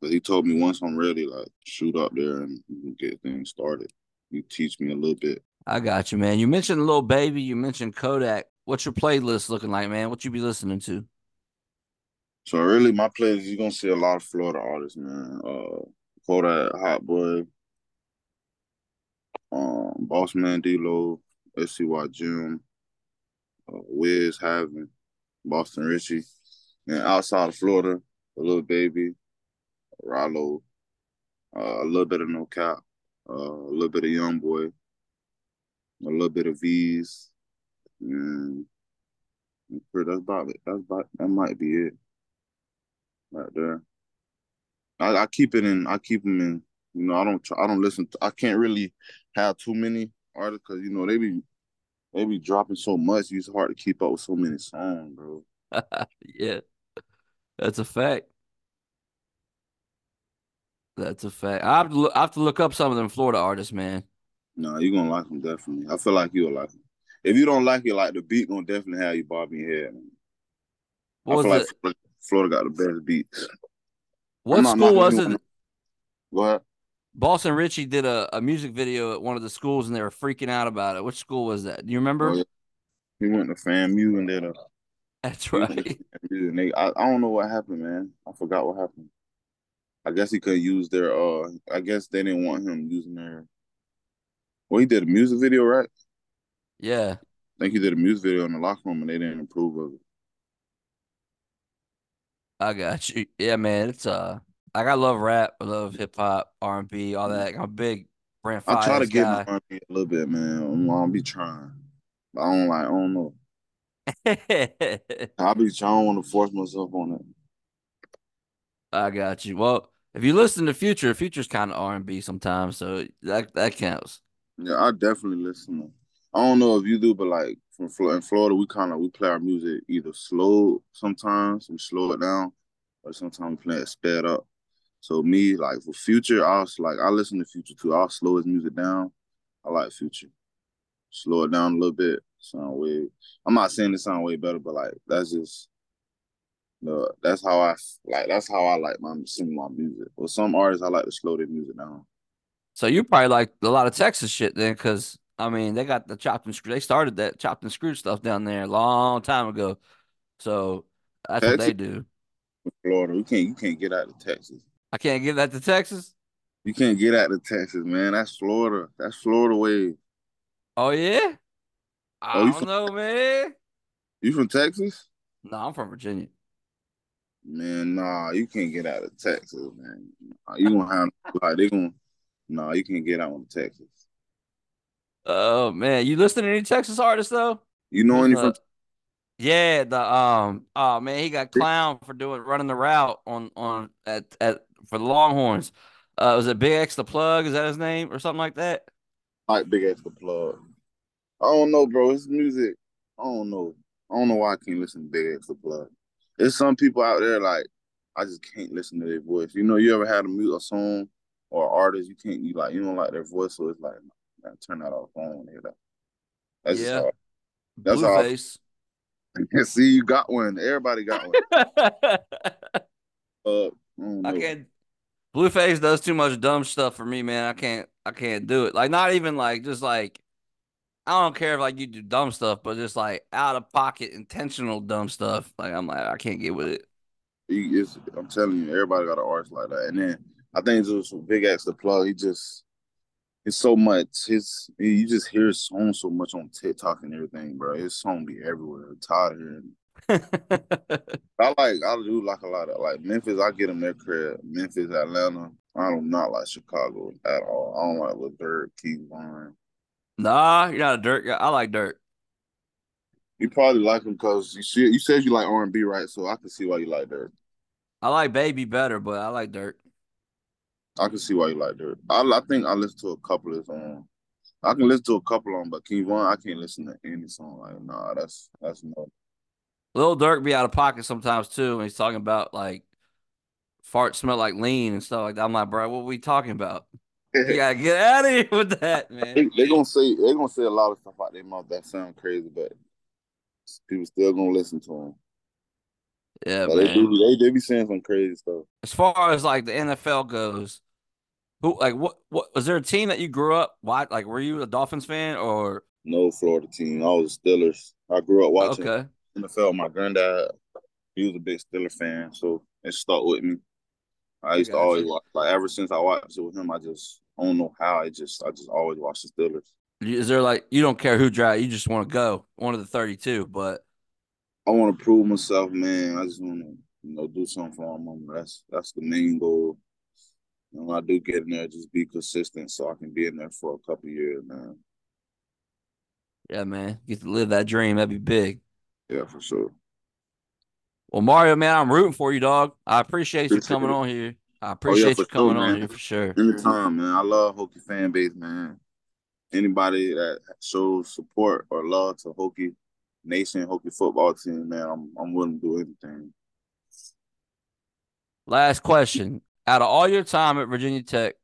But 0.00 0.10
he 0.10 0.20
told 0.20 0.46
me 0.46 0.60
once 0.60 0.80
I'm 0.82 0.96
ready, 0.96 1.26
like 1.26 1.48
shoot 1.64 1.96
up 1.96 2.12
there 2.14 2.42
and 2.42 2.62
get 2.98 3.20
things 3.22 3.50
started. 3.50 3.90
You 4.30 4.42
teach 4.42 4.78
me 4.78 4.92
a 4.92 4.96
little 4.96 5.16
bit. 5.16 5.42
I 5.66 5.80
got 5.80 6.12
you, 6.12 6.18
man. 6.18 6.38
You 6.38 6.46
mentioned 6.46 6.86
Lil 6.86 7.02
Baby. 7.02 7.42
You 7.42 7.56
mentioned 7.56 7.96
Kodak. 7.96 8.46
What's 8.64 8.84
your 8.84 8.94
playlist 8.94 9.48
looking 9.48 9.70
like, 9.70 9.88
man? 9.90 10.10
What 10.10 10.24
you 10.24 10.30
be 10.30 10.40
listening 10.40 10.80
to? 10.80 11.04
So 12.46 12.58
really, 12.60 12.92
my 12.92 13.08
playlist 13.08 13.44
you're 13.44 13.56
gonna 13.56 13.70
see 13.70 13.88
a 13.88 13.96
lot 13.96 14.16
of 14.16 14.22
Florida 14.22 14.58
artists, 14.58 14.96
man. 14.96 15.40
Uh, 15.44 15.80
Kodak, 16.26 16.72
Hotboii, 16.72 17.46
um, 19.52 19.92
Bossman 20.06 20.62
Dlow, 20.62 21.20
SCY 21.58 22.06
Jim, 22.10 22.60
uh, 23.72 23.78
Wizz 23.94 24.40
Havinn, 24.40 24.88
Boston 25.44 25.84
Richey, 25.84 26.22
and 26.86 27.02
outside 27.02 27.48
of 27.48 27.56
Florida, 27.56 28.00
a 28.38 28.40
Lil 28.40 28.62
Baby, 28.62 29.12
Rallo, 30.04 30.62
uh, 31.56 31.82
a 31.82 31.84
little 31.84 32.06
bit 32.06 32.20
of 32.20 32.28
No 32.28 32.46
Cap, 32.46 32.78
uh, 33.28 33.34
a 33.34 33.70
little 33.70 33.88
bit 33.88 34.04
of 34.04 34.10
Young 34.10 34.38
Boy, 34.38 34.64
a 34.64 34.72
little 36.00 36.28
bit 36.28 36.46
of 36.46 36.60
V's, 36.60 37.30
and 38.00 38.64
that's 39.92 40.08
about 40.16 40.48
it. 40.48 40.60
That's 40.64 40.78
about 40.78 41.08
that 41.18 41.28
might 41.28 41.58
be 41.58 41.74
it 41.74 41.94
right 43.32 43.54
there. 43.54 43.82
I, 45.00 45.16
I 45.16 45.26
keep 45.26 45.54
it 45.54 45.64
in. 45.64 45.86
I 45.86 45.98
keep 45.98 46.22
them 46.22 46.40
in. 46.40 46.62
You 46.94 47.06
know, 47.06 47.14
I 47.14 47.24
don't. 47.24 47.42
Try, 47.42 47.62
I 47.62 47.66
don't 47.66 47.82
listen. 47.82 48.06
To, 48.08 48.18
I 48.22 48.30
can't 48.30 48.58
really 48.58 48.92
have 49.34 49.56
too 49.56 49.74
many 49.74 50.10
artists 50.34 50.64
because 50.66 50.82
you 50.82 50.90
know 50.90 51.06
they 51.06 51.18
be 51.18 51.40
they 52.14 52.24
be 52.24 52.38
dropping 52.38 52.76
so 52.76 52.96
much. 52.96 53.26
It's 53.30 53.50
hard 53.52 53.70
to 53.70 53.74
keep 53.74 54.02
up 54.02 54.12
with 54.12 54.20
so 54.20 54.36
many 54.36 54.58
songs, 54.58 55.14
bro. 55.14 55.44
yeah, 56.22 56.60
that's 57.58 57.78
a 57.78 57.84
fact. 57.84 58.26
That's 60.98 61.24
a 61.24 61.30
fact. 61.30 61.64
I 61.64 61.78
have 61.78 61.90
to 61.90 61.94
look, 61.94 62.12
I 62.14 62.20
have 62.22 62.32
to 62.32 62.40
look 62.40 62.60
up 62.60 62.74
some 62.74 62.90
of 62.90 62.96
them 62.96 63.08
Florida 63.08 63.38
artists, 63.38 63.72
man. 63.72 64.04
Nah, 64.56 64.78
you're 64.78 64.94
gonna 64.94 65.10
like 65.10 65.28
them 65.28 65.40
definitely. 65.40 65.86
I 65.92 65.96
feel 65.96 66.12
like 66.12 66.30
you'll 66.34 66.52
like 66.52 66.70
them. 66.70 66.80
If 67.24 67.36
you 67.36 67.46
don't 67.46 67.64
like 67.64 67.82
it, 67.86 67.94
like 67.94 68.14
the 68.14 68.22
beat 68.22 68.48
gonna 68.48 68.66
definitely 68.66 69.04
have 69.04 69.16
you 69.16 69.24
bobbing 69.24 69.60
your 69.60 69.84
head. 69.84 69.94
What 71.24 71.34
I 71.34 71.36
was 71.36 71.44
feel 71.44 71.54
it? 71.54 71.76
like 71.84 71.96
Florida, 72.20 72.56
got 72.56 72.64
the 72.64 72.70
best 72.70 73.04
beats. 73.04 73.48
What 74.42 74.66
school 74.66 74.94
was 74.94 75.18
it? 75.18 75.40
What? 76.30 76.62
Boston 77.14 77.54
Richey 77.54 77.84
did 77.86 78.04
a, 78.04 78.36
a 78.36 78.40
music 78.40 78.72
video 78.72 79.12
at 79.14 79.22
one 79.22 79.36
of 79.36 79.42
the 79.42 79.50
schools 79.50 79.88
and 79.88 79.96
they 79.96 80.02
were 80.02 80.10
freaking 80.10 80.48
out 80.48 80.68
about 80.68 80.96
it. 80.96 81.04
Which 81.04 81.16
school 81.16 81.46
was 81.46 81.64
that? 81.64 81.84
Do 81.84 81.92
you 81.92 81.98
remember? 81.98 82.30
Oh, 82.30 82.34
yeah. 82.34 82.44
He 83.18 83.26
went 83.26 83.48
to 83.48 83.54
FAMU 83.54 84.18
and 84.18 84.28
did 84.28 84.44
a 84.44 84.54
That's 85.22 85.46
He 85.50 85.58
went 85.58 85.76
to 85.76 85.82
right. 85.82 86.00
And 86.30 86.58
they, 86.58 86.72
I, 86.72 86.88
I 86.88 87.10
don't 87.10 87.20
know 87.20 87.28
what 87.28 87.50
happened, 87.50 87.80
man. 87.80 88.10
I 88.26 88.32
forgot 88.32 88.66
what 88.66 88.78
happened. 88.78 89.08
I 90.04 90.10
guess 90.12 90.30
he 90.30 90.40
could 90.40 90.58
use 90.58 90.88
their 90.88 91.12
uh 91.12 91.48
I 91.70 91.80
guess 91.80 92.06
they 92.08 92.22
didn't 92.22 92.44
want 92.44 92.66
him 92.68 92.88
using 92.90 93.14
their 93.14 93.44
well 94.68 94.80
he 94.80 94.86
did 94.86 95.02
a 95.02 95.06
music 95.06 95.40
video, 95.40 95.64
right? 95.64 95.88
Yeah. 96.78 97.16
I 97.20 97.64
think 97.64 97.74
he 97.74 97.80
did 97.80 97.92
a 97.92 97.96
music 97.96 98.24
video 98.24 98.44
in 98.44 98.52
the 98.52 98.58
locker 98.58 98.82
room 98.84 99.00
and 99.02 99.10
they 99.10 99.18
didn't 99.18 99.40
approve 99.40 99.76
of 99.76 99.94
it. 99.94 100.00
I 102.60 102.72
got 102.72 103.08
you. 103.08 103.26
Yeah, 103.38 103.56
man. 103.56 103.88
It's 103.90 104.06
uh 104.06 104.38
like 104.74 104.86
I 104.86 104.94
love 104.94 105.18
rap, 105.18 105.54
I 105.60 105.64
love 105.64 105.94
hip 105.94 106.16
hop, 106.16 106.52
R 106.62 106.80
and 106.80 106.88
B, 106.88 107.14
all 107.14 107.28
that. 107.30 107.54
I'm 107.54 107.62
a 107.62 107.66
big 107.66 108.06
Brent 108.42 108.64
I 108.66 108.84
try 108.84 108.98
to 108.98 109.06
get 109.06 109.22
guy. 109.22 109.44
my 109.46 109.52
R&B 109.54 109.76
a 109.76 109.92
little 109.92 110.06
bit, 110.06 110.28
man. 110.28 110.62
I'm, 110.62 110.90
I'll 110.90 111.08
be 111.08 111.22
trying. 111.22 111.72
But 112.32 112.42
I 112.42 112.52
don't 112.54 112.68
like 112.68 112.86
I 112.86 112.90
don't 112.90 113.14
know. 113.14 113.34
I'll 115.38 115.54
be 115.54 115.70
trying 115.72 115.92
I 115.92 115.96
don't 115.96 116.06
want 116.06 116.24
to 116.24 116.30
force 116.30 116.52
myself 116.52 116.94
on 116.94 117.12
it. 117.14 117.22
I 118.92 119.10
got 119.10 119.44
you. 119.44 119.56
Well, 119.56 119.90
if 120.14 120.24
you 120.24 120.34
listen 120.34 120.66
to 120.66 120.74
Future, 120.74 121.12
Future's 121.14 121.48
kind 121.48 121.70
of 121.70 121.78
R 121.78 121.96
and 121.96 122.06
B 122.06 122.20
sometimes, 122.20 122.76
so 122.76 123.06
that 123.22 123.54
that 123.54 123.76
counts. 123.76 124.20
Yeah, 124.56 124.76
I 124.82 124.90
definitely 124.92 125.44
listen. 125.44 125.92
I 126.34 126.40
don't 126.40 126.58
know 126.58 126.76
if 126.76 126.84
you 126.84 126.98
do, 126.98 127.14
but 127.14 127.26
like 127.26 127.58
from 127.76 127.88
Florida, 127.88 128.16
in 128.16 128.22
Florida, 128.22 128.54
we 128.54 128.66
kind 128.66 128.92
of 128.92 128.98
we 128.98 129.10
play 129.10 129.28
our 129.28 129.38
music 129.38 129.82
either 129.88 130.12
slow 130.12 130.82
sometimes, 130.92 131.68
we 131.70 131.78
slow 131.78 132.12
it 132.12 132.20
down, 132.20 132.52
or 133.02 133.12
sometimes 133.12 133.58
we 133.58 133.70
play 133.70 133.76
it 133.82 133.88
sped 133.88 134.24
up. 134.24 134.46
So 135.00 135.22
me, 135.22 135.56
like 135.56 135.82
for 135.82 135.92
Future, 135.92 136.44
I 136.44 136.60
was 136.60 136.78
like 136.78 136.98
I 137.00 137.08
listen 137.08 137.38
to 137.38 137.44
Future 137.44 137.74
too. 137.74 137.94
I'll 137.94 138.08
slow 138.08 138.36
his 138.36 138.46
music 138.46 138.74
down. 138.74 139.12
I 139.64 139.70
like 139.70 139.92
Future. 139.92 140.30
Slow 141.10 141.44
it 141.44 141.52
down 141.52 141.74
a 141.74 141.76
little 141.76 141.92
bit. 141.92 142.20
Sound 142.38 142.72
way. 142.72 143.06
I'm 143.46 143.54
not 143.54 143.72
saying 143.72 143.94
it 143.94 143.98
sound 143.98 144.24
way 144.24 144.36
better, 144.36 144.58
but 144.58 144.74
like 144.74 144.92
that's 145.06 145.32
just 145.32 145.68
the 146.82 147.12
that's 147.22 147.42
how 147.44 147.60
I 147.60 147.74
like. 148.06 148.28
That's 148.28 148.48
how 148.50 148.64
I 148.66 148.76
like 148.76 149.00
my 149.00 149.14
sing 149.26 149.54
my 149.54 149.68
music. 149.68 150.08
With 150.16 150.30
some 150.30 150.54
artists, 150.54 150.82
I 150.84 150.88
like 150.88 151.04
to 151.04 151.12
slow 151.12 151.36
their 151.36 151.46
music 151.46 151.76
down. 151.76 152.04
So 152.74 152.86
you 152.86 153.02
probably 153.04 153.28
like 153.28 153.50
a 153.62 153.68
lot 153.68 153.86
of 153.86 153.94
Texas 153.96 154.30
shit 154.30 154.54
then, 154.54 154.72
because 154.74 155.18
I 155.38 155.48
mean 155.50 155.74
they 155.74 155.84
got 155.84 156.06
the 156.06 156.16
chopped 156.16 156.46
and 156.46 156.54
screwed. 156.54 156.76
They 156.76 156.80
started 156.80 157.16
that 157.16 157.38
chopped 157.38 157.62
and 157.64 157.72
screwed 157.72 157.98
stuff 157.98 158.22
down 158.22 158.44
there 158.44 158.62
a 158.62 158.66
long 158.68 159.22
time 159.22 159.48
ago. 159.48 159.78
So 160.38 160.84
that's 161.28 161.44
what 161.44 161.58
they 161.58 161.72
do. 161.72 162.04
Florida, 162.82 163.14
you 163.16 163.24
can't 163.24 163.48
you 163.48 163.54
can't 163.54 163.80
get 163.80 163.92
out 163.92 164.08
of 164.08 164.18
Texas. 164.18 164.62
I 164.92 164.98
can't 164.98 165.22
give 165.22 165.36
that 165.36 165.50
to 165.52 165.60
Texas. 165.60 166.14
You 166.64 166.74
can't 166.74 166.98
get 166.98 167.14
out 167.14 167.32
of 167.32 167.42
Texas, 167.44 167.82
man. 167.84 168.12
That's 168.12 168.36
Florida. 168.36 168.88
That's 168.98 169.16
Florida 169.16 169.56
way. 169.56 169.94
Oh 170.76 170.90
yeah. 170.90 171.32
Oh, 172.20 172.26
I 172.26 172.32
Oh, 172.38 172.44
don't 172.44 172.52
from- 172.54 172.68
know, 172.68 172.88
man. 172.88 173.54
You 174.20 174.32
from 174.32 174.48
Texas? 174.48 175.06
No, 175.44 175.56
I'm 175.56 175.72
from 175.72 175.88
Virginia. 175.90 176.26
Man, 177.50 177.94
nah, 177.94 178.30
you 178.30 178.46
can't 178.46 178.72
get 178.72 178.84
out 178.84 179.04
of 179.04 179.16
Texas, 179.16 179.70
man. 179.74 180.06
Nah, 180.46 180.56
you 180.56 180.70
gonna 180.70 180.94
have 180.94 181.08
like 181.40 181.56
they 181.56 181.70
gonna 181.70 181.92
nah, 182.48 182.72
you 182.72 182.84
can't 182.84 183.06
get 183.06 183.20
out 183.20 183.32
of 183.32 183.48
Texas. 183.48 183.86
Oh 185.24 185.72
man, 185.72 186.06
you 186.06 186.16
listen 186.16 186.44
to 186.44 186.50
any 186.50 186.62
Texas 186.62 186.98
artists 186.98 187.30
though? 187.30 187.60
You 187.90 188.04
know 188.04 188.22
any 188.22 188.34
from 188.34 188.50
Uh, 188.50 188.52
yeah, 189.38 189.84
the 189.84 190.00
um 190.00 190.66
oh 190.76 191.00
man, 191.00 191.22
he 191.22 191.30
got 191.30 191.50
clown 191.50 191.98
for 192.04 192.12
doing 192.12 192.42
running 192.42 192.66
the 192.66 192.74
route 192.74 193.18
on 193.26 193.50
on 193.56 193.90
at 194.04 194.24
at 194.42 194.66
for 194.86 194.98
the 194.98 195.04
Longhorns. 195.04 195.72
Uh 196.18 196.34
was 196.36 196.46
it 196.48 196.58
Big 196.58 196.72
X 196.72 196.96
the 196.96 197.04
plug? 197.04 197.46
Is 197.46 197.52
that 197.54 197.66
his 197.66 197.78
name 197.78 198.12
or 198.12 198.18
something 198.18 198.38
like 198.38 198.56
that? 198.56 198.84
like 199.48 199.70
Big 199.70 199.84
X 199.84 200.02
the 200.02 200.10
plug? 200.10 200.58
I 201.40 201.46
don't 201.46 201.70
know, 201.70 201.86
bro. 201.86 202.10
His 202.10 202.28
music, 202.28 202.74
I 203.18 203.24
don't 203.24 203.50
know. 203.50 203.74
I 204.10 204.16
don't 204.16 204.28
know 204.28 204.36
why 204.36 204.52
I 204.54 204.56
can't 204.56 204.80
listen 204.80 205.04
to 205.04 205.10
Big 205.10 205.34
X 205.36 205.46
the 205.46 205.54
plug. 205.54 205.88
There's 206.38 206.56
some 206.56 206.76
people 206.76 207.02
out 207.02 207.20
there 207.20 207.40
like 207.40 207.66
I 208.16 208.24
just 208.24 208.42
can't 208.42 208.72
listen 208.72 209.00
to 209.00 209.06
their 209.06 209.20
voice. 209.20 209.54
You 209.54 209.62
know, 209.64 209.76
you 209.76 209.94
ever 209.94 210.06
had 210.06 210.24
a 210.24 210.28
mute 210.28 210.56
a 210.56 210.60
song 210.60 211.08
or 211.50 211.68
artist 211.68 212.08
you 212.08 212.14
can't 212.14 212.40
you 212.40 212.54
like 212.54 212.74
you 212.74 212.82
don't 212.82 212.96
like 212.96 213.10
their 213.10 213.24
voice, 213.24 213.56
so 213.56 213.68
it's 213.68 213.80
like 213.80 213.94
man, 214.42 214.56
turn 214.66 214.78
that 214.80 214.92
off. 214.92 215.10
I 215.16 215.20
wanna 215.20 215.50
hear 215.50 215.60
that. 215.64 215.74
That's 216.64 216.80
Yeah. 216.80 217.00
how 217.02 217.10
That's 217.78 218.00
how- 218.00 218.22
Blueface. 218.22 218.58
See, 219.64 219.90
you 219.90 220.04
got 220.04 220.30
one. 220.32 220.58
Everybody 220.58 221.04
got 221.04 221.26
one. 221.26 221.34
I 221.52 222.18
Uh, 223.46 223.66
I 223.66 223.70
don't 223.98 224.40
can't 224.40 224.66
Blueface 225.34 225.80
does 225.80 226.00
too 226.00 226.14
much 226.14 226.40
dumb 226.40 226.64
stuff 226.64 226.96
for 226.96 227.04
me, 227.04 227.22
man. 227.22 227.44
I 227.48 227.52
can't 227.52 227.88
I 228.04 228.10
can't 228.12 228.46
do 228.46 228.66
it. 228.66 228.74
Like 228.74 228.90
not 228.90 229.12
even 229.12 229.36
like 229.36 229.62
just 229.64 229.82
like 229.82 230.18
I 231.08 231.22
don't 231.22 231.34
care 231.34 231.54
if 231.54 231.60
like 231.60 231.80
you 231.80 231.86
do 231.86 232.02
dumb 232.02 232.30
stuff, 232.32 232.58
but 232.62 232.76
just 232.76 232.94
like 232.94 233.24
out 233.32 233.56
of 233.56 233.72
pocket 233.72 234.10
intentional 234.12 234.78
dumb 234.78 235.08
stuff. 235.08 235.50
Like 235.58 235.72
I'm 235.72 235.86
like 235.86 236.06
I 236.06 236.18
can't 236.18 236.38
get 236.38 236.54
with 236.54 236.68
it. 236.68 236.82
He 237.48 237.62
is. 237.78 237.98
I'm 238.14 238.28
telling 238.28 238.62
you, 238.62 238.70
everybody 238.70 239.06
got 239.06 239.16
an 239.16 239.24
artist 239.26 239.50
like 239.50 239.70
that. 239.70 239.86
And 239.88 239.98
then 239.98 240.18
I 240.54 240.60
think 240.60 240.84
just 240.84 241.14
BigXthaPlug. 241.14 242.08
He 242.08 242.12
just 242.12 242.62
it's 243.46 243.56
so 243.56 243.74
much. 243.74 244.26
His 244.26 244.68
you 244.78 245.08
just 245.08 245.28
hear 245.28 245.46
his 245.46 245.62
song 245.62 245.94
so 245.94 246.10
much 246.10 246.34
on 246.34 246.50
TikTok 246.50 247.02
and 247.02 247.14
everything, 247.14 247.56
bro. 247.56 247.74
His 247.74 247.96
song 247.96 248.26
be 248.26 248.40
everywhere. 248.44 248.90
I'm 248.90 249.00
tired 249.00 249.32
of 249.32 249.38
hearing. 250.10 251.22
I 251.40 251.54
like. 251.56 251.82
I 251.86 251.96
do 252.04 252.22
like 252.22 252.42
a 252.42 252.48
lot 252.48 252.68
of 252.68 252.82
like 252.82 253.00
Memphis. 253.00 253.40
I 253.40 253.50
get 253.52 253.68
them 253.68 253.80
their 253.80 253.94
credit. 253.94 254.40
Memphis, 254.44 254.92
Atlanta. 254.92 255.52
I 255.74 255.88
do 255.88 256.02
not 256.02 256.32
like 256.32 256.48
Chicago 256.48 257.14
at 257.24 257.40
all. 257.44 257.74
I 257.78 257.86
don't 257.86 257.98
like 257.98 258.16
Lil 258.16 258.32
Durk, 258.32 258.66
King 258.82 259.06
Von. 259.08 259.54
Nah, 260.18 260.66
you're 260.66 260.80
not 260.80 260.98
a 260.98 261.02
Durk 261.02 261.26
guy. 261.26 261.36
I 261.36 261.48
like 261.48 261.70
Durk. 261.70 261.94
You 263.38 263.48
probably 263.48 263.82
like 263.82 264.02
him 264.02 264.12
because 264.12 264.54
you 264.54 264.62
see. 264.64 264.80
You 264.80 264.98
said 264.98 265.24
you 265.24 265.30
like 265.30 265.46
R 265.46 265.62
and 265.62 265.72
B, 265.72 265.82
right? 265.84 266.08
So 266.08 266.26
I 266.26 266.36
can 266.36 266.48
see 266.48 266.66
why 266.66 266.78
you 266.78 266.86
like 266.86 267.08
Durk. 267.08 267.30
I 268.02 268.08
like 268.08 268.32
baby 268.32 268.64
better, 268.64 268.98
but 268.98 269.20
I 269.20 269.28
like 269.28 269.52
Durk. 269.52 269.74
I 270.98 271.08
can 271.08 271.18
see 271.18 271.34
why 271.34 271.48
you 271.48 271.54
like 271.54 271.76
Durk. 271.76 271.96
I, 272.10 272.22
I 272.22 272.40
think 272.48 272.66
I 272.66 272.72
listen 272.72 272.98
to 273.00 273.08
a 273.10 273.16
couple 273.18 273.56
of 273.56 273.70
um 273.70 274.08
I 274.62 274.74
can 274.74 274.88
listen 274.88 275.04
to 275.04 275.14
a 275.14 275.20
couple 275.22 275.54
of 275.54 275.60
them, 275.60 275.70
but 275.70 275.84
King 275.84 276.06
Von, 276.06 276.26
I 276.26 276.34
can't 276.34 276.58
listen 276.58 276.86
to 276.86 276.96
any 277.04 277.28
song. 277.28 277.60
Like, 277.60 277.80
nah, 277.80 278.14
that's 278.14 278.50
that's 278.60 278.82
no. 278.82 279.08
Lil 279.94 280.16
Durk 280.16 280.42
be 280.42 280.54
out 280.54 280.64
of 280.64 280.72
pocket 280.72 281.04
sometimes 281.04 281.48
too, 281.48 281.74
and 281.74 281.82
he's 281.84 281.94
talking 281.94 282.16
about 282.16 282.52
like 282.52 282.82
fart 283.82 284.16
smell 284.16 284.36
like 284.36 284.54
lean 284.54 284.94
and 284.94 285.02
stuff 285.02 285.22
like 285.22 285.36
that. 285.36 285.44
I'm 285.44 285.52
like, 285.52 285.70
bro, 285.70 285.88
what 285.88 286.00
are 286.00 286.04
we 286.04 286.18
talking 286.18 286.50
about? 286.50 286.86
You 287.34 287.56
gotta 287.56 287.74
get 287.74 287.96
out 287.96 288.24
of 288.24 288.30
here 288.30 288.48
with 288.52 288.80
that, 288.80 289.10
man. 289.10 289.50
they're 289.56 289.68
gonna 289.68 289.84
say 289.84 290.14
they're 290.14 290.34
gonna 290.34 290.48
say 290.48 290.62
a 290.62 290.70
lot 290.70 290.92
of 290.92 290.98
stuff 291.00 291.14
out 291.20 291.32
their 291.32 291.44
mouth 291.44 291.68
that 291.68 291.84
sound 291.86 292.16
crazy, 292.16 292.48
but 292.54 292.72
people 293.88 294.06
still 294.06 294.32
gonna 294.32 294.50
listen 294.50 294.80
to 294.80 294.88
them. 294.88 295.14
Yeah, 296.46 296.66
But 296.66 296.76
they 296.76 296.94
do 296.94 297.36
they, 297.38 297.44
they 297.44 297.50
be 297.50 297.60
saying 297.60 297.88
some 297.88 298.00
crazy 298.00 298.36
stuff. 298.36 298.62
As 298.82 298.94
far 298.94 299.32
as 299.32 299.44
like 299.44 299.64
the 299.66 299.72
NFL 299.72 300.28
goes, 300.28 300.80
who 301.62 301.78
like 301.80 301.94
what 301.94 302.18
what 302.30 302.46
was 302.54 302.66
there 302.66 302.76
a 302.76 302.82
team 302.82 303.08
that 303.08 303.18
you 303.18 303.28
grew 303.28 303.54
up? 303.54 303.76
Why 303.80 304.06
like 304.10 304.26
were 304.26 304.40
you 304.40 304.62
a 304.62 304.66
Dolphins 304.66 305.04
fan 305.04 305.36
or 305.36 305.84
No 306.04 306.30
Florida 306.30 306.68
team. 306.68 307.02
I 307.02 307.06
was 307.06 307.38
Steelers. 307.38 307.92
I 308.10 308.20
grew 308.20 308.46
up 308.46 308.52
watching 308.52 308.88
okay? 308.88 309.08
NFL. 309.36 309.74
My 309.74 309.88
granddad, 309.88 310.52
he 311.14 311.26
was 311.26 311.36
a 311.36 311.40
big 311.40 311.58
Steeler 311.60 311.92
fan, 311.92 312.32
so 312.32 312.62
it 312.84 312.94
stuck 312.94 313.24
with 313.24 313.42
me. 313.42 313.56
I 314.42 314.56
used 314.56 314.70
to 314.72 314.78
always 314.78 315.04
watch. 315.04 315.24
Like 315.34 315.52
ever 315.52 315.68
since 315.68 315.90
I 315.90 315.98
watched 315.98 316.38
it 316.38 316.42
with 316.42 316.56
him, 316.56 316.70
I 316.70 316.78
just 316.78 317.20
I 317.38 317.44
don't 317.44 317.58
know 317.58 317.74
how. 317.80 318.00
I 318.00 318.10
just 318.10 318.42
I 318.44 318.50
just 318.50 318.68
always 318.68 318.98
watch 318.98 319.22
the 319.22 319.28
Steelers. 319.28 319.70
Is 320.00 320.28
there 320.28 320.42
like 320.42 320.66
you 320.70 320.82
don't 320.82 320.98
care 320.98 321.18
who 321.18 321.30
draft, 321.30 321.60
you 321.60 321.68
just 321.68 321.88
want 321.88 322.08
to 322.08 322.12
go 322.12 322.46
one 322.56 322.74
of 322.74 322.80
the 322.80 322.86
thirty-two? 322.86 323.46
But 323.46 323.84
I 324.66 324.70
want 324.70 324.96
to 324.96 325.02
prove 325.04 325.26
myself, 325.26 325.70
man. 325.72 326.16
I 326.18 326.24
just 326.24 326.42
want 326.42 326.60
to, 326.60 326.76
you 327.02 327.14
know, 327.16 327.26
do 327.26 327.46
something 327.46 327.72
for 327.72 327.98
my 327.98 328.04
mama. 328.04 328.34
That's 328.34 328.64
that's 328.70 328.92
the 328.92 329.02
main 329.02 329.38
goal. 329.38 329.78
And 330.72 330.86
when 330.86 330.96
I 330.96 331.00
do 331.00 331.18
get 331.20 331.42
in 331.44 331.50
there, 331.50 331.68
just 331.68 331.92
be 331.92 332.06
consistent 332.06 332.70
so 332.70 332.90
I 332.90 332.94
can 332.94 333.12
be 333.12 333.26
in 333.26 333.36
there 333.36 333.50
for 333.50 333.74
a 333.74 333.78
couple 333.78 334.08
years, 334.10 334.44
man. 334.46 334.78
yeah, 336.50 336.64
man, 336.64 337.00
get 337.06 337.20
to 337.20 337.30
live 337.30 337.50
that 337.50 337.66
dream. 337.66 337.96
That'd 337.96 338.10
be 338.10 338.18
big. 338.18 338.60
Yeah, 339.08 339.24
for 339.26 339.40
sure. 339.40 339.72
Well, 341.10 341.22
Mario, 341.22 341.56
man, 341.56 341.74
I'm 341.74 341.90
rooting 341.90 342.12
for 342.12 342.32
you, 342.32 342.40
dog. 342.40 342.72
I 342.86 343.00
appreciate 343.00 343.50
you 343.50 343.60
coming 343.60 343.88
it. 343.90 343.94
on 343.94 344.08
here. 344.08 344.34
I 344.60 344.68
oh, 344.68 344.72
appreciate 344.72 345.16
for 345.16 345.22
you 345.22 345.26
coming 345.26 345.54
sure, 345.54 345.62
on 345.64 345.76
here 345.76 345.88
for 345.88 345.98
sure. 345.98 346.34
Anytime, 346.36 346.96
man. 346.96 347.14
I 347.14 347.22
love 347.22 347.56
Hokie 347.56 347.80
fan 347.80 348.10
base, 348.10 348.32
man. 348.34 348.78
Anybody 349.52 350.12
that 350.12 350.40
shows 350.60 351.14
support 351.14 351.66
or 351.70 351.86
love 351.86 352.18
to 352.18 352.28
Hokie 352.28 352.74
Nation, 353.24 353.66
Hokie 353.66 353.94
football 353.94 354.34
team, 354.34 354.68
man, 354.68 354.82
I'm 354.82 355.10
I'm 355.18 355.32
willing 355.32 355.58
to 355.58 355.66
do 355.66 355.76
anything. 355.76 356.32
Last 358.46 358.80
question. 358.80 359.40
Out 359.66 359.82
of 359.82 359.88
all 359.88 360.08
your 360.08 360.24
time 360.24 360.58
at 360.58 360.68
Virginia 360.68 361.02
Tech, 361.02 361.34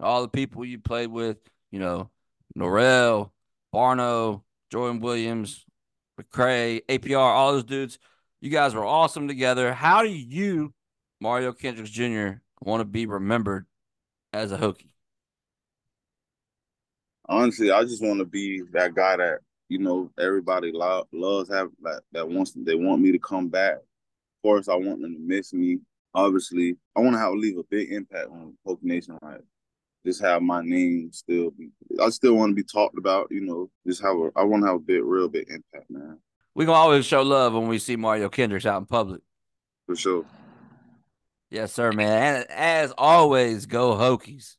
all 0.00 0.22
the 0.22 0.28
people 0.28 0.64
you 0.64 0.78
played 0.78 1.08
with, 1.08 1.38
you 1.70 1.80
know, 1.80 2.10
Norell, 2.56 3.30
Barno, 3.74 4.42
Jordan 4.70 5.00
Williams, 5.00 5.64
McCray, 6.20 6.82
APR, 6.88 7.18
all 7.18 7.52
those 7.52 7.64
dudes, 7.64 7.98
you 8.44 8.50
guys 8.50 8.74
were 8.74 8.84
awesome 8.84 9.26
together. 9.26 9.72
How 9.72 10.02
do 10.02 10.10
you, 10.10 10.74
Mario 11.18 11.54
Kendricks 11.54 11.88
Jr., 11.88 12.32
want 12.60 12.82
to 12.82 12.84
be 12.84 13.06
remembered 13.06 13.64
as 14.34 14.52
a 14.52 14.58
Hokie? 14.58 14.90
Honestly, 17.26 17.70
I 17.70 17.84
just 17.84 18.02
want 18.02 18.18
to 18.18 18.26
be 18.26 18.60
that 18.72 18.94
guy 18.94 19.16
that 19.16 19.38
you 19.70 19.78
know 19.78 20.10
everybody 20.20 20.72
lo- 20.74 21.08
loves 21.10 21.50
have 21.50 21.70
that 21.84 22.02
that 22.12 22.28
wants 22.28 22.52
they 22.54 22.74
want 22.74 23.00
me 23.00 23.12
to 23.12 23.18
come 23.18 23.48
back. 23.48 23.76
Of 23.76 24.42
course, 24.42 24.68
I 24.68 24.74
want 24.74 25.00
them 25.00 25.14
to 25.14 25.20
miss 25.20 25.54
me. 25.54 25.78
Obviously, 26.14 26.76
I 26.94 27.00
want 27.00 27.14
to 27.14 27.20
have 27.20 27.32
leave 27.32 27.56
a 27.56 27.64
big 27.70 27.92
impact 27.92 28.28
on 28.28 28.58
Hokie 28.66 28.82
Nation. 28.82 29.16
Like, 29.22 29.40
just 30.04 30.20
have 30.20 30.42
my 30.42 30.60
name 30.60 31.10
still 31.14 31.50
be. 31.50 31.70
I 31.98 32.10
still 32.10 32.34
want 32.34 32.50
to 32.50 32.54
be 32.54 32.62
talked 32.62 32.98
about. 32.98 33.28
You 33.30 33.40
know, 33.40 33.70
just 33.86 34.02
have 34.02 34.16
a. 34.18 34.30
I 34.36 34.44
want 34.44 34.64
to 34.64 34.66
have 34.66 34.76
a 34.76 34.80
big, 34.80 35.02
real 35.02 35.30
big 35.30 35.48
impact, 35.48 35.90
man, 35.90 36.18
We 36.54 36.64
can 36.64 36.74
always 36.74 37.04
show 37.04 37.22
love 37.22 37.52
when 37.52 37.68
we 37.68 37.78
see 37.78 37.96
Mario 37.96 38.28
Kendricks 38.28 38.66
out 38.66 38.78
in 38.80 38.86
public. 38.86 39.20
for 39.86 39.96
sure. 39.96 40.24
Yes, 41.50 41.72
sir, 41.72 41.92
man. 41.92 42.36
And 42.36 42.50
as 42.50 42.92
always, 42.96 43.66
go 43.66 43.94
Hokies. 43.94 44.56